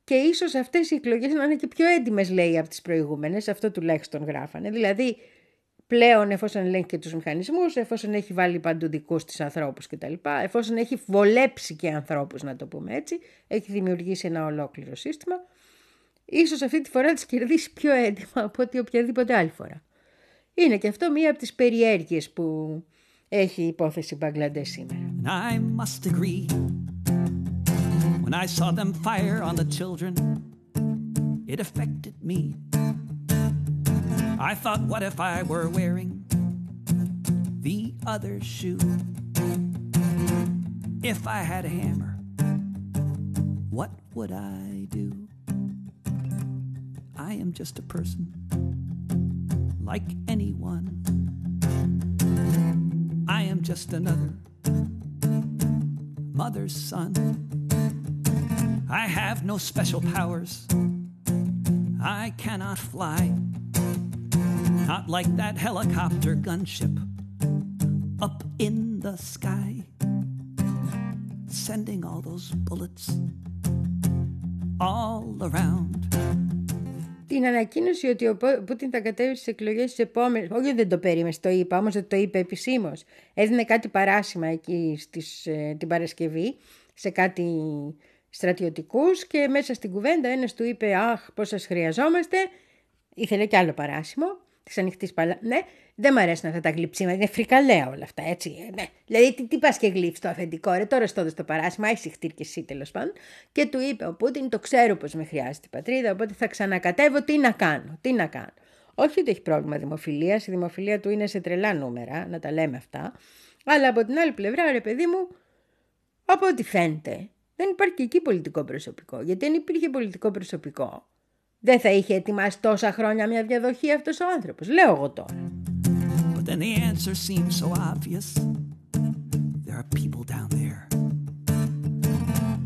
[0.03, 3.47] Και ίσως αυτές οι εκλογές να είναι και πιο έντιμες, λέει, από τις προηγούμενες.
[3.47, 4.69] Αυτό τουλάχιστον γράφανε.
[4.69, 5.17] Δηλαδή,
[5.87, 10.13] πλέον εφόσον ελέγχει και τους μηχανισμούς, εφόσον έχει βάλει παντού δικούς της ανθρώπους κτλ.
[10.43, 15.35] Εφόσον έχει βολέψει και ανθρώπους, να το πούμε έτσι, έχει δημιουργήσει ένα ολόκληρο σύστημα,
[16.25, 19.83] ίσως αυτή τη φορά τις κερδίσει πιο έντιμα από ότι οποιαδήποτε άλλη φορά.
[20.53, 22.83] Είναι και αυτό μία από τις περιέργειες που
[23.29, 25.13] έχει η υπόθεση Μπαγκλαντές σήμερα.
[25.23, 26.45] And I must agree.
[28.23, 30.13] When I saw them fire on the children,
[31.47, 32.64] it affected me.
[34.37, 36.25] I thought, what if I were wearing
[37.61, 38.77] the other shoe?
[41.01, 42.19] If I had a hammer,
[43.69, 45.27] what would I do?
[47.17, 48.33] I am just a person,
[49.83, 51.03] like anyone.
[53.27, 54.33] I am just another
[56.33, 57.13] mother's son.
[58.89, 60.67] I have no special powers.
[62.01, 63.33] I cannot fly.
[64.87, 66.95] Not like that helicopter gunship
[68.21, 69.71] up in the sky,
[71.47, 73.05] sending all those bullets
[74.79, 75.97] all around.
[77.27, 80.47] Την ανακοίνωση ότι ο Πο- Πούτιν θα κατέβει στις εκλογές τι επόμενε.
[80.51, 83.03] Όχι, δεν το περίμενε, το είπα, όμως δεν το είπε επισήμως.
[83.33, 86.55] Έδινε κάτι παράσημα εκεί στις, ε, την Παρασκευή
[86.93, 87.45] σε κάτι
[88.29, 92.37] στρατιωτικούς και μέσα στην κουβέντα ένας του είπε «Αχ, πώς σας χρειαζόμαστε».
[93.15, 95.37] Ήθελε κι άλλο παράσημο της ανοιχτής παλά...
[95.41, 95.59] Ναι,
[95.95, 98.55] δεν μ' αρέσουν αυτά τα γλυψίματα, είναι φρικαλέα όλα αυτά, έτσι.
[98.67, 98.85] ε, Ναι.
[99.05, 102.29] Δηλαδή, τι, τι πας και γλύφεις το αφεντικό, ρε, τώρα στο το παράσημα, άισι χτύρ
[102.29, 103.13] και εσύ τέλος πάντων.
[103.51, 107.23] Και του είπε ο Πούτιν, το ξέρω πως με χρειάζεται η πατρίδα, οπότε θα ξανακατεύω,
[107.23, 108.53] τι να κάνω, τι να κάνω.
[108.95, 112.77] Όχι ότι έχει πρόβλημα δημοφιλίας, η δημοφιλία του είναι σε τρελά νούμερα, να τα λέμε
[112.77, 113.13] αυτά.
[113.65, 115.27] Αλλά από την άλλη πλευρά, ρε παιδί μου,
[116.25, 119.21] από ό,τι φαίνεται, Δεν υπάρχει και εκεί πολιτικό προσωπικό.
[119.21, 121.07] Γιατί αν υπήρχε πολιτικό προσωπικό,
[121.65, 124.67] δεν θα είχε ετοιμάσει τόσα χρόνια μια διαδοχή αυτός ο άνθρωπος.
[124.67, 125.51] Λέω εγώ τώρα.
[126.35, 128.25] But then the answer seems so obvious.
[129.65, 130.81] There are people down there.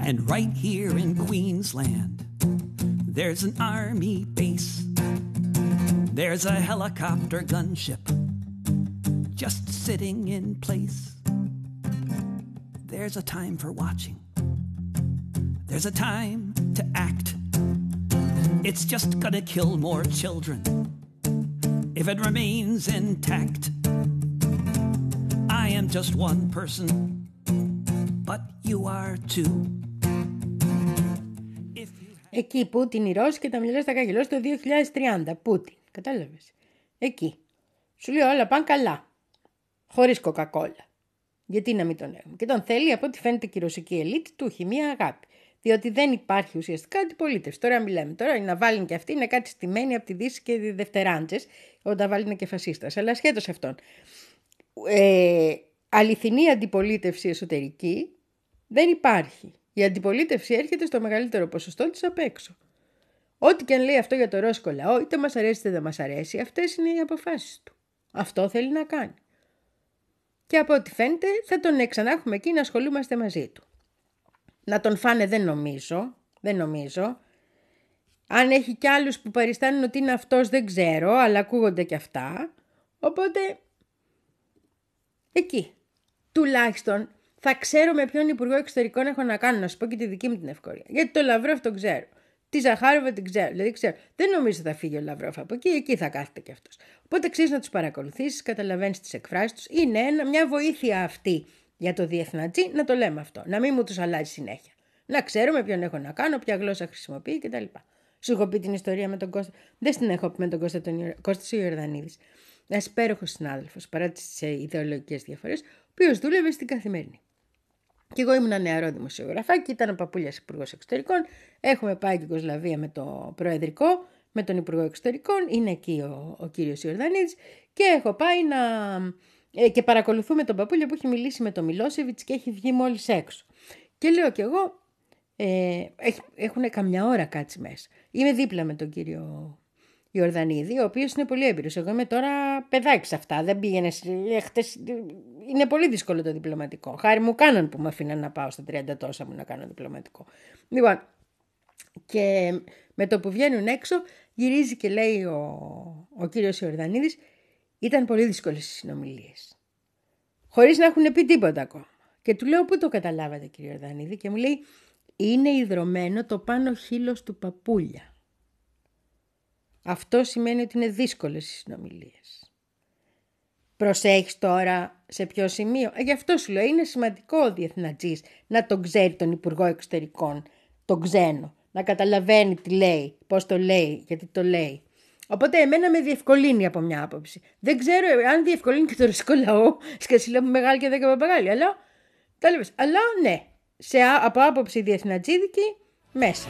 [0.07, 2.15] And right here in Queensland,
[3.17, 4.71] there's an army base.
[6.19, 8.03] There's a helicopter gunship
[9.43, 10.99] just sitting in place.
[12.93, 14.17] There's a time for watching.
[15.69, 16.41] There's a time
[16.77, 17.38] to act.
[18.61, 20.59] It's just gonna kill more children
[21.95, 23.71] if it remains intact.
[25.49, 26.87] I am just one person,
[28.29, 29.53] but you are too.
[31.73, 34.39] If you Εκεί Πούτιν οι Ρώσοι και τα μυαλά στα καγκελό το
[35.25, 35.35] 2030.
[35.41, 35.75] Πούτιν.
[35.91, 36.53] Κατάλαβες.
[36.97, 37.35] Εκεί.
[37.97, 39.07] Σου λέει όλα πάνε καλά.
[39.87, 40.87] Χωρίς κοκακόλα.
[41.45, 42.35] Γιατί να μην τον έχουμε.
[42.35, 45.27] Και τον θέλει από ό,τι φαίνεται και η ρωσική ελίτ του έχει μία αγάπη.
[45.61, 47.59] Διότι δεν υπάρχει ουσιαστικά αντιπολίτευση.
[47.59, 48.13] Τώρα μιλάμε.
[48.13, 51.47] Τώρα είναι να βάλουν και αυτοί είναι κάτι στημένοι από τη Δύση και οι Δευτεράντζες,
[51.81, 52.97] όταν βάλουν και φασίστας.
[52.97, 53.75] Αλλά σχέτως αυτόν.
[54.87, 55.55] Ε,
[55.89, 58.09] αληθινή αντιπολίτευση εσωτερική
[58.67, 59.53] δεν υπάρχει.
[59.73, 62.57] Η αντιπολίτευση έρχεται στο μεγαλύτερο ποσοστό της απ' έξω.
[63.37, 65.99] Ό,τι και αν λέει αυτό για το ρώσικο λαό, είτε μας αρέσει είτε δεν μας
[65.99, 67.75] αρέσει, αυτές είναι οι αποφάσεις του.
[68.11, 69.13] Αυτό θέλει να κάνει.
[70.47, 73.68] Και από ό,τι φαίνεται θα τον ξανά εκεί να ασχολούμαστε μαζί του.
[74.69, 77.19] Να τον φάνε δεν νομίζω, δεν νομίζω.
[78.27, 82.53] Αν έχει κι άλλους που παριστάνουν ότι είναι αυτός δεν ξέρω, αλλά ακούγονται κι αυτά.
[82.99, 83.39] Οπότε,
[85.31, 85.73] εκεί.
[86.31, 87.09] Τουλάχιστον
[87.39, 90.27] θα ξέρω με ποιον Υπουργό Εξωτερικών έχω να κάνω, να σου πω και τη δική
[90.27, 90.85] μου την ευκαιρία.
[90.87, 92.05] Γιατί το Λαυρόφ τον ξέρω.
[92.49, 93.51] Τη Ζαχάροβα την ξέρω.
[93.51, 93.95] Δηλαδή ξέρω.
[94.15, 96.77] Δεν νομίζω θα φύγει ο Λαυρόφ από εκεί, εκεί θα κάθεται κι αυτός.
[97.05, 99.65] Οπότε αξίζει να τους παρακολουθήσεις, καταλαβαίνεις τις εκφράσεις τους.
[99.65, 101.45] Είναι ένα, μια βοήθεια αυτή
[101.79, 103.43] για το διεθνατζή να το λέμε αυτό.
[103.45, 104.73] Να μην μου τους αλλάζει συνέχεια.
[105.05, 107.63] Να ξέρω με ποιον έχω να κάνω, ποια γλώσσα χρησιμοποιεί κτλ.
[108.19, 109.51] Σου έχω πει την ιστορία με τον Κώστα.
[109.77, 112.17] Δεν την έχω πει με τον Κώστα τον Κώστας Ιορδανίδης.
[112.67, 117.21] Ένας υπέροχος συνάδελφος παρά τις ιδεολογικές διαφορές, ο οποίος δούλευε στην καθημερινή.
[118.13, 121.25] Και εγώ ήμουν νεαρό δημοσιογραφάκι, ήταν ο παππούλιας υπουργός εξωτερικών.
[121.59, 123.85] Έχουμε πάει την Κοσλαβία με το Προεδρικό,
[124.31, 125.35] με τον Υπουργό Εξωτερικών.
[125.49, 127.35] Είναι εκεί ο, ο κύριος Ιορδανίδης.
[127.73, 128.57] Και έχω πάει να.
[129.53, 133.07] Ε, και παρακολουθούμε τον παππούλια που έχει μιλήσει με τον Μιλόσεβιτς και έχει βγει μόλις
[133.07, 133.45] έξω.
[133.97, 134.79] Και λέω κι εγώ,
[135.35, 135.85] ε,
[136.35, 137.89] έχουν καμιά ώρα κάτσει μέσα.
[138.11, 139.57] Είμαι δίπλα με τον κύριο
[140.11, 141.75] Ιορδανίδη, ο οποίος είναι πολύ έμπειρος.
[141.75, 143.43] Εγώ είμαι τώρα παιδάκι σε αυτά.
[143.43, 143.89] Δεν πήγαινε.
[144.41, 144.75] Χτες...
[145.49, 146.95] Είναι πολύ δύσκολο το διπλωματικό.
[146.99, 150.25] Χάρη μου κάναν που με αφήναν να πάω στα 30 τόσα μου να κάνω διπλωματικό.
[150.67, 151.01] Λοιπόν,
[152.05, 152.51] και
[152.93, 153.95] με το που βγαίνουν έξω,
[154.33, 157.17] γυρίζει και λέει ο, ο κύριος Ιορδανίδης,
[157.79, 159.57] ήταν πολύ δύσκολες οι συνομιλίες.
[160.47, 161.87] Χωρίς να έχουν πει τίποτα ακόμα.
[162.21, 164.59] Και του λέω, Πού το καταλάβατε, κύριε Ιορδανίδη, και μου λέει,
[165.15, 168.13] Είναι ιδρωμένο το πάνω χείλος του παπούλια.
[169.83, 172.51] Αυτό σημαίνει ότι είναι δύσκολες οι συνομιλίες.
[173.77, 175.91] Προσέχεις τώρα σε ποιο σημείο.
[175.93, 180.43] Ε, γι' αυτό σου λέω είναι σημαντικό ο διεθνατζής να τον ξέρει τον Υπουργό Εξωτερικών,
[180.85, 181.53] τον ξένο.
[181.71, 184.81] Να καταλαβαίνει τι λέει, πώς το λέει, γιατί το λέει.
[185.31, 187.41] Οπότε εμένα με διευκολύνει από μια άποψη.
[187.59, 191.77] Δεν ξέρω αν διευκολύνει και το ρωσικό λαό, σκασίλα μου μεγάλη και δέκα παπαγάλια, αλλά,
[192.75, 193.45] αλλά ναι,
[193.77, 195.75] σε, από άποψη διεθνατζίδικη,
[196.11, 196.47] μέσα.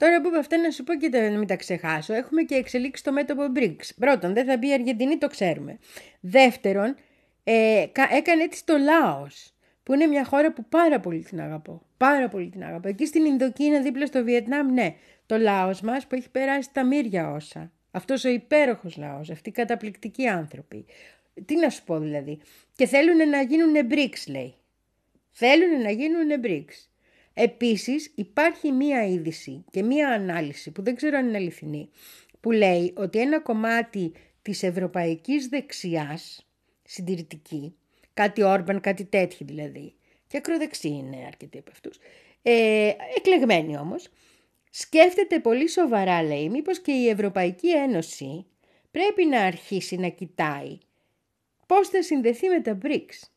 [0.00, 2.14] Τώρα που είπα αυτά να σου πω και τα, να μην τα ξεχάσω.
[2.14, 3.88] Έχουμε και εξελίξει το μέτωπο BRICS.
[3.98, 5.78] Πρώτον, δεν θα μπει η Αργεντινή, το ξέρουμε.
[6.20, 6.94] Δεύτερον,
[7.44, 11.82] ε, έκανε έτσι το Λάος, που είναι μια χώρα που πάρα πολύ την αγαπώ.
[11.96, 12.88] Πάρα πολύ την αγαπώ.
[12.88, 14.94] Εκεί στην Ινδοκίνα, δίπλα στο Βιετνάμ, ναι.
[15.26, 17.72] Το Λάος μας που έχει περάσει τα μύρια όσα.
[17.90, 20.84] Αυτός ο υπέροχος λαός, αυτοί οι καταπληκτικοί άνθρωποι.
[21.44, 22.40] Τι να σου πω δηλαδή.
[22.76, 24.54] Και θέλουν να γίνουν BRICS λέει.
[25.30, 26.89] Θέλουν να γίνουν BRICS.
[27.42, 31.90] Επίσης υπάρχει μία είδηση και μία ανάλυση που δεν ξέρω αν είναι αληθινή
[32.40, 34.12] που λέει ότι ένα κομμάτι
[34.42, 36.46] της ευρωπαϊκής δεξιάς
[36.84, 37.74] συντηρητική,
[38.14, 39.94] κάτι Όρμπαν, κάτι τέτοιο δηλαδή,
[40.26, 41.98] και ακροδεξί είναι αρκετοί από αυτούς,
[42.42, 44.08] ε, εκλεγμένοι όμως,
[44.70, 48.46] σκέφτεται πολύ σοβαρά λέει μήπως και η Ευρωπαϊκή Ένωση
[48.90, 50.78] πρέπει να αρχίσει να κοιτάει
[51.66, 53.28] πώς θα συνδεθεί με τα BRICS.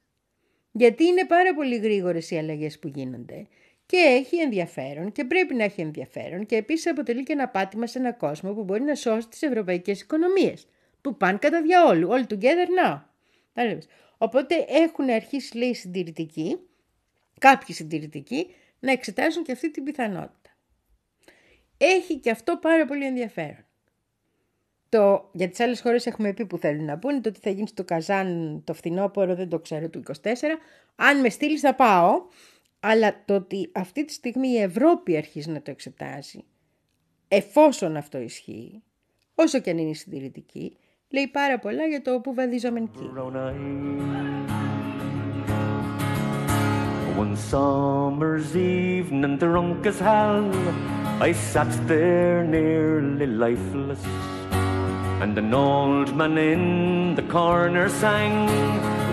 [0.71, 3.47] Γιατί είναι πάρα πολύ γρήγορες οι αλλαγές που γίνονται
[3.85, 7.99] και έχει ενδιαφέρον και πρέπει να έχει ενδιαφέρον και επίσης αποτελεί και ένα πάτημα σε
[7.99, 10.67] ένα κόσμο που μπορεί να σώσει τις ευρωπαϊκές οικονομίες
[11.01, 13.01] που πάνε κατά διαόλου, all together now.
[14.17, 16.59] Οπότε έχουν αρχίσει λέει συντηρητικοί,
[17.39, 18.47] κάποιοι συντηρητικοί,
[18.79, 20.49] να εξετάζουν και αυτή την πιθανότητα.
[21.77, 23.65] Έχει και αυτό πάρα πολύ ενδιαφέρον.
[24.89, 27.67] Το, για τις άλλες χώρες έχουμε πει που θέλουν να πούνε, το τι θα γίνει
[27.67, 30.31] στο Καζάν το φθινόπωρο δεν το ξέρω του 24.
[30.95, 32.25] Αν με στείλεις θα πάω,
[32.85, 36.43] αλλά το ότι αυτή τη στιγμή η Ευρώπη αρχίζει να το εξετάζει,
[37.27, 38.83] εφόσον αυτό ισχύει,
[39.35, 40.77] όσο και αν είναι συντηρητική,
[41.09, 43.09] λέει πάρα πολλά για το που βαδίζομαι εκεί.
[47.23, 50.49] One summer's evening, drunk as hell,
[51.27, 54.03] I sat there nearly lifeless.
[55.23, 56.63] And an old man in
[57.19, 58.35] the corner sang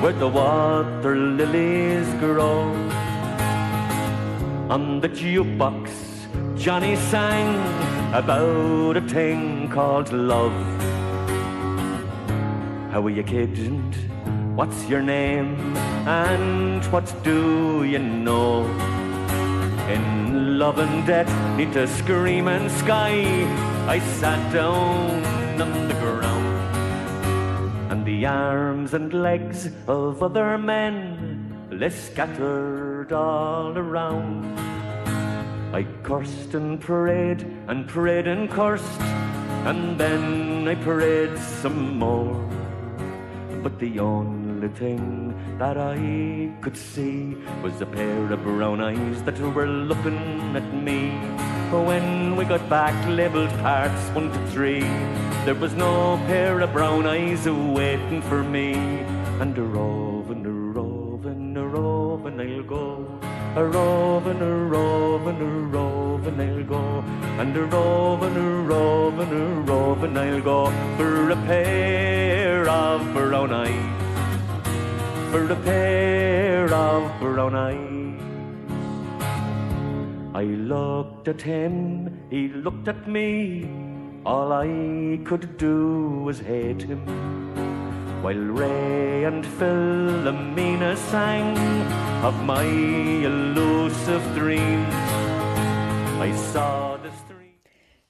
[0.02, 2.60] where the water lilies grow.
[4.70, 5.90] On the jukebox,
[6.56, 7.58] Johnny sang
[8.14, 10.52] about a thing called love.
[12.92, 13.58] How are you, kid?
[13.58, 13.92] And
[14.56, 15.76] what's your name?
[16.06, 18.62] And what do you know?
[19.90, 23.24] In love and death, neath a screaming sky,
[23.88, 26.46] I sat down on the ground.
[27.90, 31.90] And the arms and legs of other men lay
[33.08, 34.44] all around.
[35.72, 39.00] I cursed and prayed and prayed and cursed,
[39.64, 42.36] and then I prayed some more.
[43.62, 49.38] But the only thing that I could see was a pair of brown eyes that
[49.38, 51.10] were looking at me.
[51.70, 54.80] When we got back labelled parts one to three,
[55.44, 58.74] there was no pair of brown eyes waiting for me.
[59.40, 60.09] And a roving,
[63.56, 67.04] A roving, a roving, a roving I'll go.
[67.40, 75.32] And a roving, a roving, a roving I'll go for a pair of brown eyes.
[75.32, 77.90] For a pair of brown eyes.
[80.32, 83.68] I looked at him, he looked at me.
[84.24, 87.49] All I could do was hate him.
[88.24, 91.56] While Ray and Philomena sang
[92.28, 92.66] of my
[93.30, 94.94] elusive dreams,
[96.28, 97.60] I saw the street.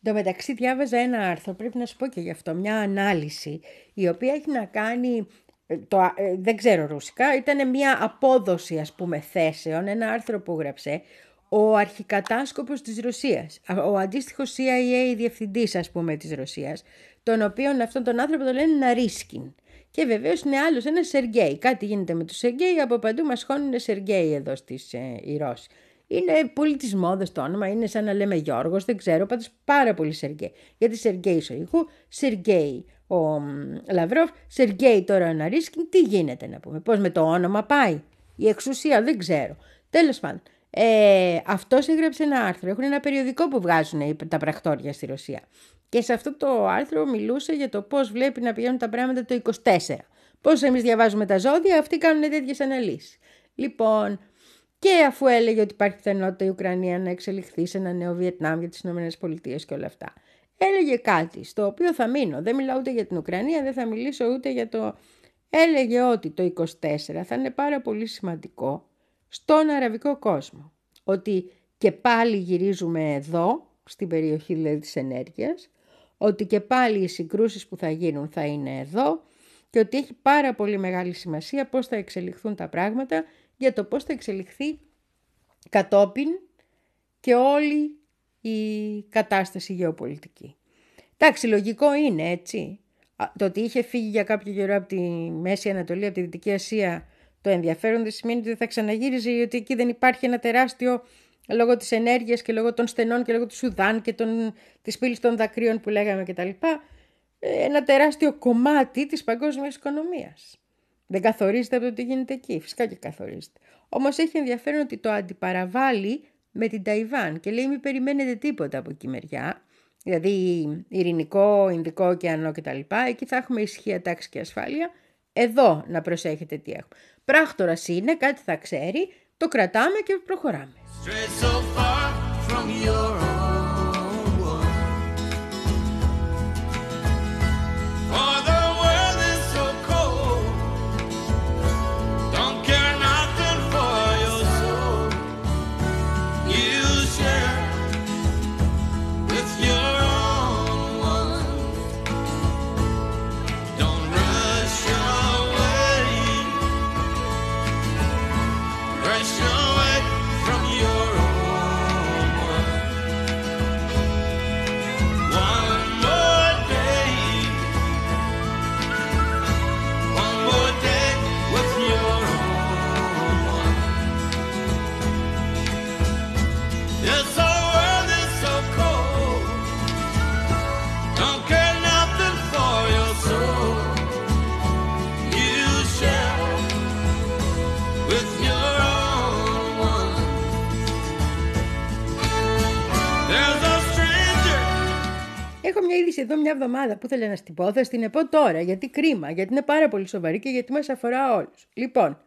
[0.03, 3.61] Εν τω μεταξύ διάβαζα ένα άρθρο, πρέπει να σου πω και γι' αυτό, μια ανάλυση,
[3.95, 5.27] η οποία έχει να κάνει,
[5.67, 10.59] ε, το, ε, δεν ξέρω ρουσικά, ήταν μια απόδοση ας πούμε θέσεων, ένα άρθρο που
[10.59, 11.03] γράψε
[11.49, 16.83] ο αρχικατάσκοπος της Ρωσίας, ο αντίστοιχος CIA διευθυντής ας πούμε της Ρωσίας,
[17.23, 19.55] τον οποίον αυτόν τον άνθρωπο το λένε Ναρίσκιν.
[19.91, 21.59] Και βεβαίως είναι άλλος ένα Σεργέη.
[21.59, 25.69] Κάτι γίνεται με του Σεργέη, από παντού μας χώνουν Σεργέη εδώ στις ε, οι Ρώσοι.
[26.07, 29.95] Είναι πολύ τη μόδα το όνομα, είναι σαν να λέμε Γιώργος, δεν ξέρω, πάντως πάρα
[29.95, 30.53] πολύ Σεργέη.
[30.79, 33.43] Γιατί Σεργέη Σοϊχού, Σεργέη ο
[33.93, 38.03] Λαυρόφ, Σεργέη τώρα ο Ναρίσκιν, τι γίνεται να πούμε, πώς με το όνομα πάει.
[38.37, 39.57] Η εξουσία δεν ξέρω.
[39.91, 42.71] Τέλος πάντων, ε, αυτός έγραψε ένα άρθρο.
[42.71, 45.41] Έχουν ένα περιοδικό που βγάζουν τα πρακτόρια στη Ρωσία.
[45.91, 49.41] Και σε αυτό το άρθρο μιλούσε για το πώς βλέπει να πηγαίνουν τα πράγματα το
[49.65, 49.79] 24.
[50.41, 53.19] Πώς εμείς διαβάζουμε τα ζώδια, αυτοί κάνουν τέτοιες αναλύσεις.
[53.55, 54.21] Λοιπόν,
[54.79, 58.69] και αφού έλεγε ότι υπάρχει πιθανότητα η Ουκρανία να εξελιχθεί σε ένα νέο Βιετνάμ για
[58.69, 60.13] τις ΗΠΑ και όλα αυτά,
[60.57, 62.43] έλεγε κάτι στο οποίο θα μείνω.
[62.43, 64.97] Δεν μιλάω ούτε για την Ουκρανία, δεν θα μιλήσω ούτε για το...
[65.51, 66.65] Έλεγε ότι το 24
[67.25, 68.89] θα είναι πάρα πολύ σημαντικό
[69.29, 70.73] στον αραβικό κόσμο.
[71.05, 75.71] Ότι και πάλι γυρίζουμε εδώ, στην περιοχή δηλαδή της ενέργειας,
[76.23, 79.23] ότι και πάλι οι συγκρούσεις που θα γίνουν θα είναι εδώ
[79.71, 83.25] και ότι έχει πάρα πολύ μεγάλη σημασία πώς θα εξελιχθούν τα πράγματα
[83.57, 84.79] για το πώς θα εξελιχθεί
[85.69, 86.29] κατόπιν
[87.21, 87.99] και όλη
[88.41, 90.57] η κατάσταση γεωπολιτική.
[91.17, 92.81] Εντάξει, λογικό είναι έτσι.
[93.37, 95.01] Το ότι είχε φύγει για κάποιο καιρό από τη
[95.31, 97.09] Μέση Ανατολή, από τη Δυτική Ασία,
[97.41, 101.03] το ενδιαφέρον δεν σημαίνει ότι δεν θα ξαναγύριζε, γιατί εκεί δεν υπάρχει ένα τεράστιο
[101.53, 105.21] λόγω της ενέργειας και λόγω των στενών και λόγω του Σουδάν και των, της πύλης
[105.21, 106.49] των δακρύων που λέγαμε κτλ.
[107.39, 110.61] Ε, ένα τεράστιο κομμάτι της παγκόσμιας οικονομίας.
[111.07, 112.61] Δεν καθορίζεται από το τι γίνεται εκεί.
[112.61, 113.59] Φυσικά και καθορίζεται.
[113.89, 118.91] Όμως έχει ενδιαφέρον ότι το αντιπαραβάλλει με την Ταϊβάν και λέει μην περιμένετε τίποτα από
[118.91, 119.63] εκεί μεριά.
[120.03, 122.79] Δηλαδή ειρηνικό, Ινδικό ωκεανό κτλ.
[123.07, 124.91] Εκεί θα έχουμε ισχύα, τάξη και ασφάλεια.
[125.33, 126.95] Εδώ να προσέχετε τι έχουμε.
[127.25, 130.80] Πράκτορας είναι, κάτι θα ξέρει, το κρατάμε και προχωράμε.
[130.99, 132.13] Straight so far
[132.49, 133.60] from your own.
[195.71, 198.61] Έχω μια είδηση εδώ μια εβδομάδα που ήθελα να στην πω, θα την πω τώρα,
[198.61, 201.69] γιατί κρίμα, γιατί είναι πάρα πολύ σοβαρή και γιατί μας αφορά όλους.
[201.75, 202.23] Λοιπόν,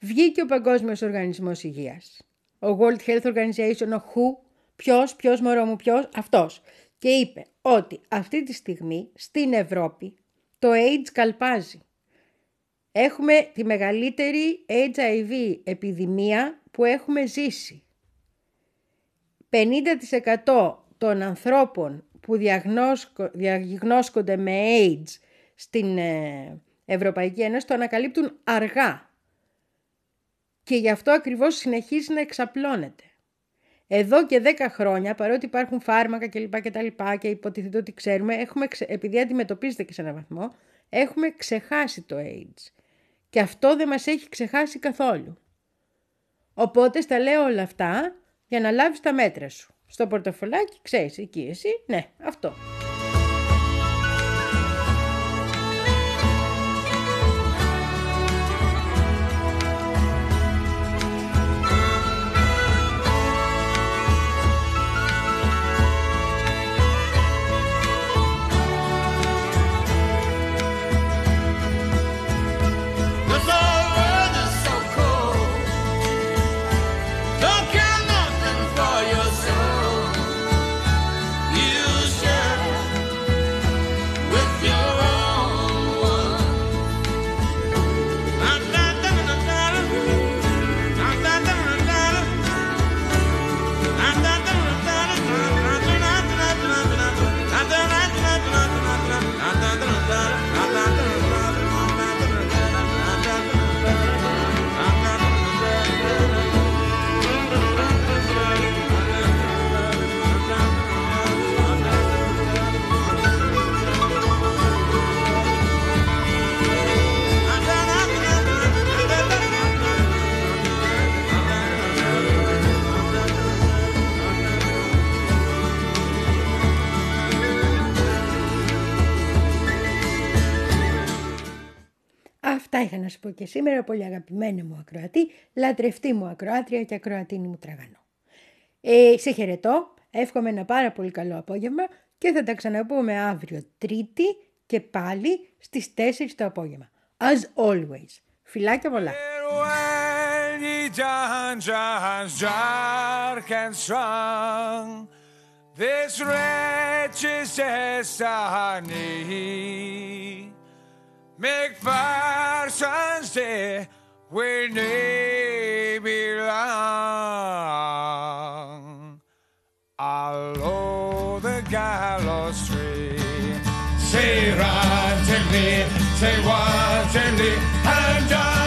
[0.00, 2.22] βγήκε ο Παγκόσμιος Οργανισμός Υγείας,
[2.58, 6.62] ο World Health Organization, ο WHO, ποιος, ποιος μωρό μου, ποιος, αυτός.
[6.98, 10.14] Και είπε ότι αυτή τη στιγμή στην Ευρώπη
[10.58, 11.80] το AIDS καλπάζει.
[12.92, 17.82] Έχουμε τη μεγαλύτερη HIV επιδημία που έχουμε ζήσει.
[19.50, 22.36] 50% των ανθρώπων που
[23.32, 25.18] διαγνώσκονται με AIDS
[25.54, 29.10] στην ε, Ευρωπαϊκή Ένωση το ανακαλύπτουν αργά.
[30.62, 33.04] Και γι' αυτό ακριβώς συνεχίζει να εξαπλώνεται.
[33.86, 36.60] Εδώ και 10 χρόνια, παρότι υπάρχουν φάρμακα κλπ.
[36.60, 40.54] Και, τα λοιπά και υποτίθεται ότι ξέρουμε, έχουμε, επειδή αντιμετωπίζεται και σε έναν βαθμό,
[40.88, 42.72] έχουμε ξεχάσει το AIDS.
[43.30, 45.38] Και αυτό δεν μας έχει ξεχάσει καθόλου.
[46.54, 48.14] Οπότε στα λέω όλα αυτά
[48.46, 52.52] για να λάβεις τα μέτρα σου στο πορτοφολάκι, ξέρεις, εκεί εσύ, ναι, αυτό.
[133.18, 138.06] Σου πω και σήμερα, πολύ αγαπημένη μου ακροατή, λατρευτή μου ακροάτρια και ακροατίνη μου τραγανό.
[138.80, 141.82] Ε, σε χαιρετώ, εύχομαι ένα πάρα πολύ καλό απόγευμα
[142.18, 144.24] και θα τα ξαναπούμε αύριο Τρίτη
[144.66, 146.90] και πάλι στις 4 το απόγευμα.
[147.16, 148.20] As always.
[148.42, 149.12] Φιλάκια πολλά.
[155.78, 157.46] This wretched
[161.40, 163.86] McPherson's there
[164.28, 166.58] where they belong.
[170.00, 173.18] Along the gallows tree.
[173.98, 175.84] Say run to me,
[176.16, 177.50] say what to me,
[177.84, 178.57] and John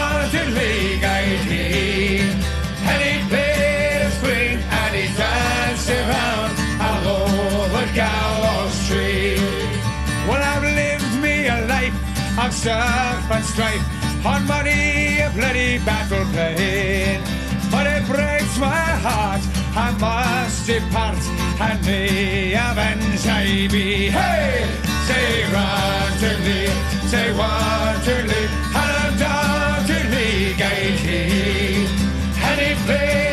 [12.52, 17.22] on stuff and strife, on money a bloody battle plain.
[17.72, 19.42] But it breaks my heart,
[19.76, 21.24] I must depart,
[21.62, 24.10] and me avenge I be.
[24.10, 24.68] Hey!
[25.08, 25.46] Say
[26.46, 26.68] thee,
[27.08, 27.32] say
[28.28, 29.18] thee, and
[30.14, 31.90] thee, gate
[32.44, 33.31] And he played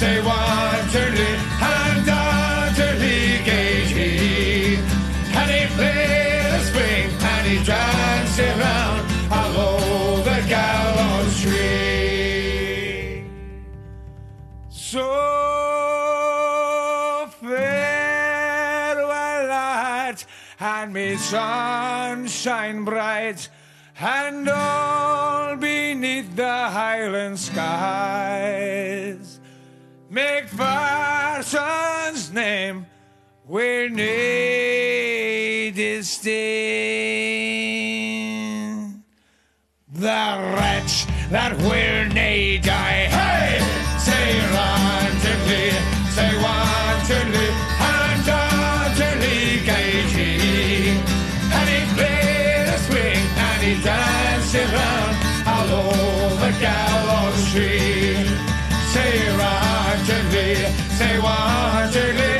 [0.00, 0.16] say
[1.14, 4.76] thee, and down to he.
[5.38, 13.24] And he played a spring, and he danced around over the gallows tree.
[14.70, 15.06] So
[17.42, 20.24] farewell, lad,
[20.58, 23.50] and may sunshine bright,
[24.00, 29.29] and all beneath the highland skies.
[30.10, 32.86] McPherson's name
[33.46, 36.34] where need his stain.
[39.92, 43.06] The wretch that where need die.
[43.06, 43.60] Hey,
[44.00, 45.70] say randomly,
[46.10, 47.48] say wantonly,
[47.78, 50.98] and utterly gauging.
[51.54, 54.89] And he played a swing and he danced around.
[61.00, 62.39] say one, two, three.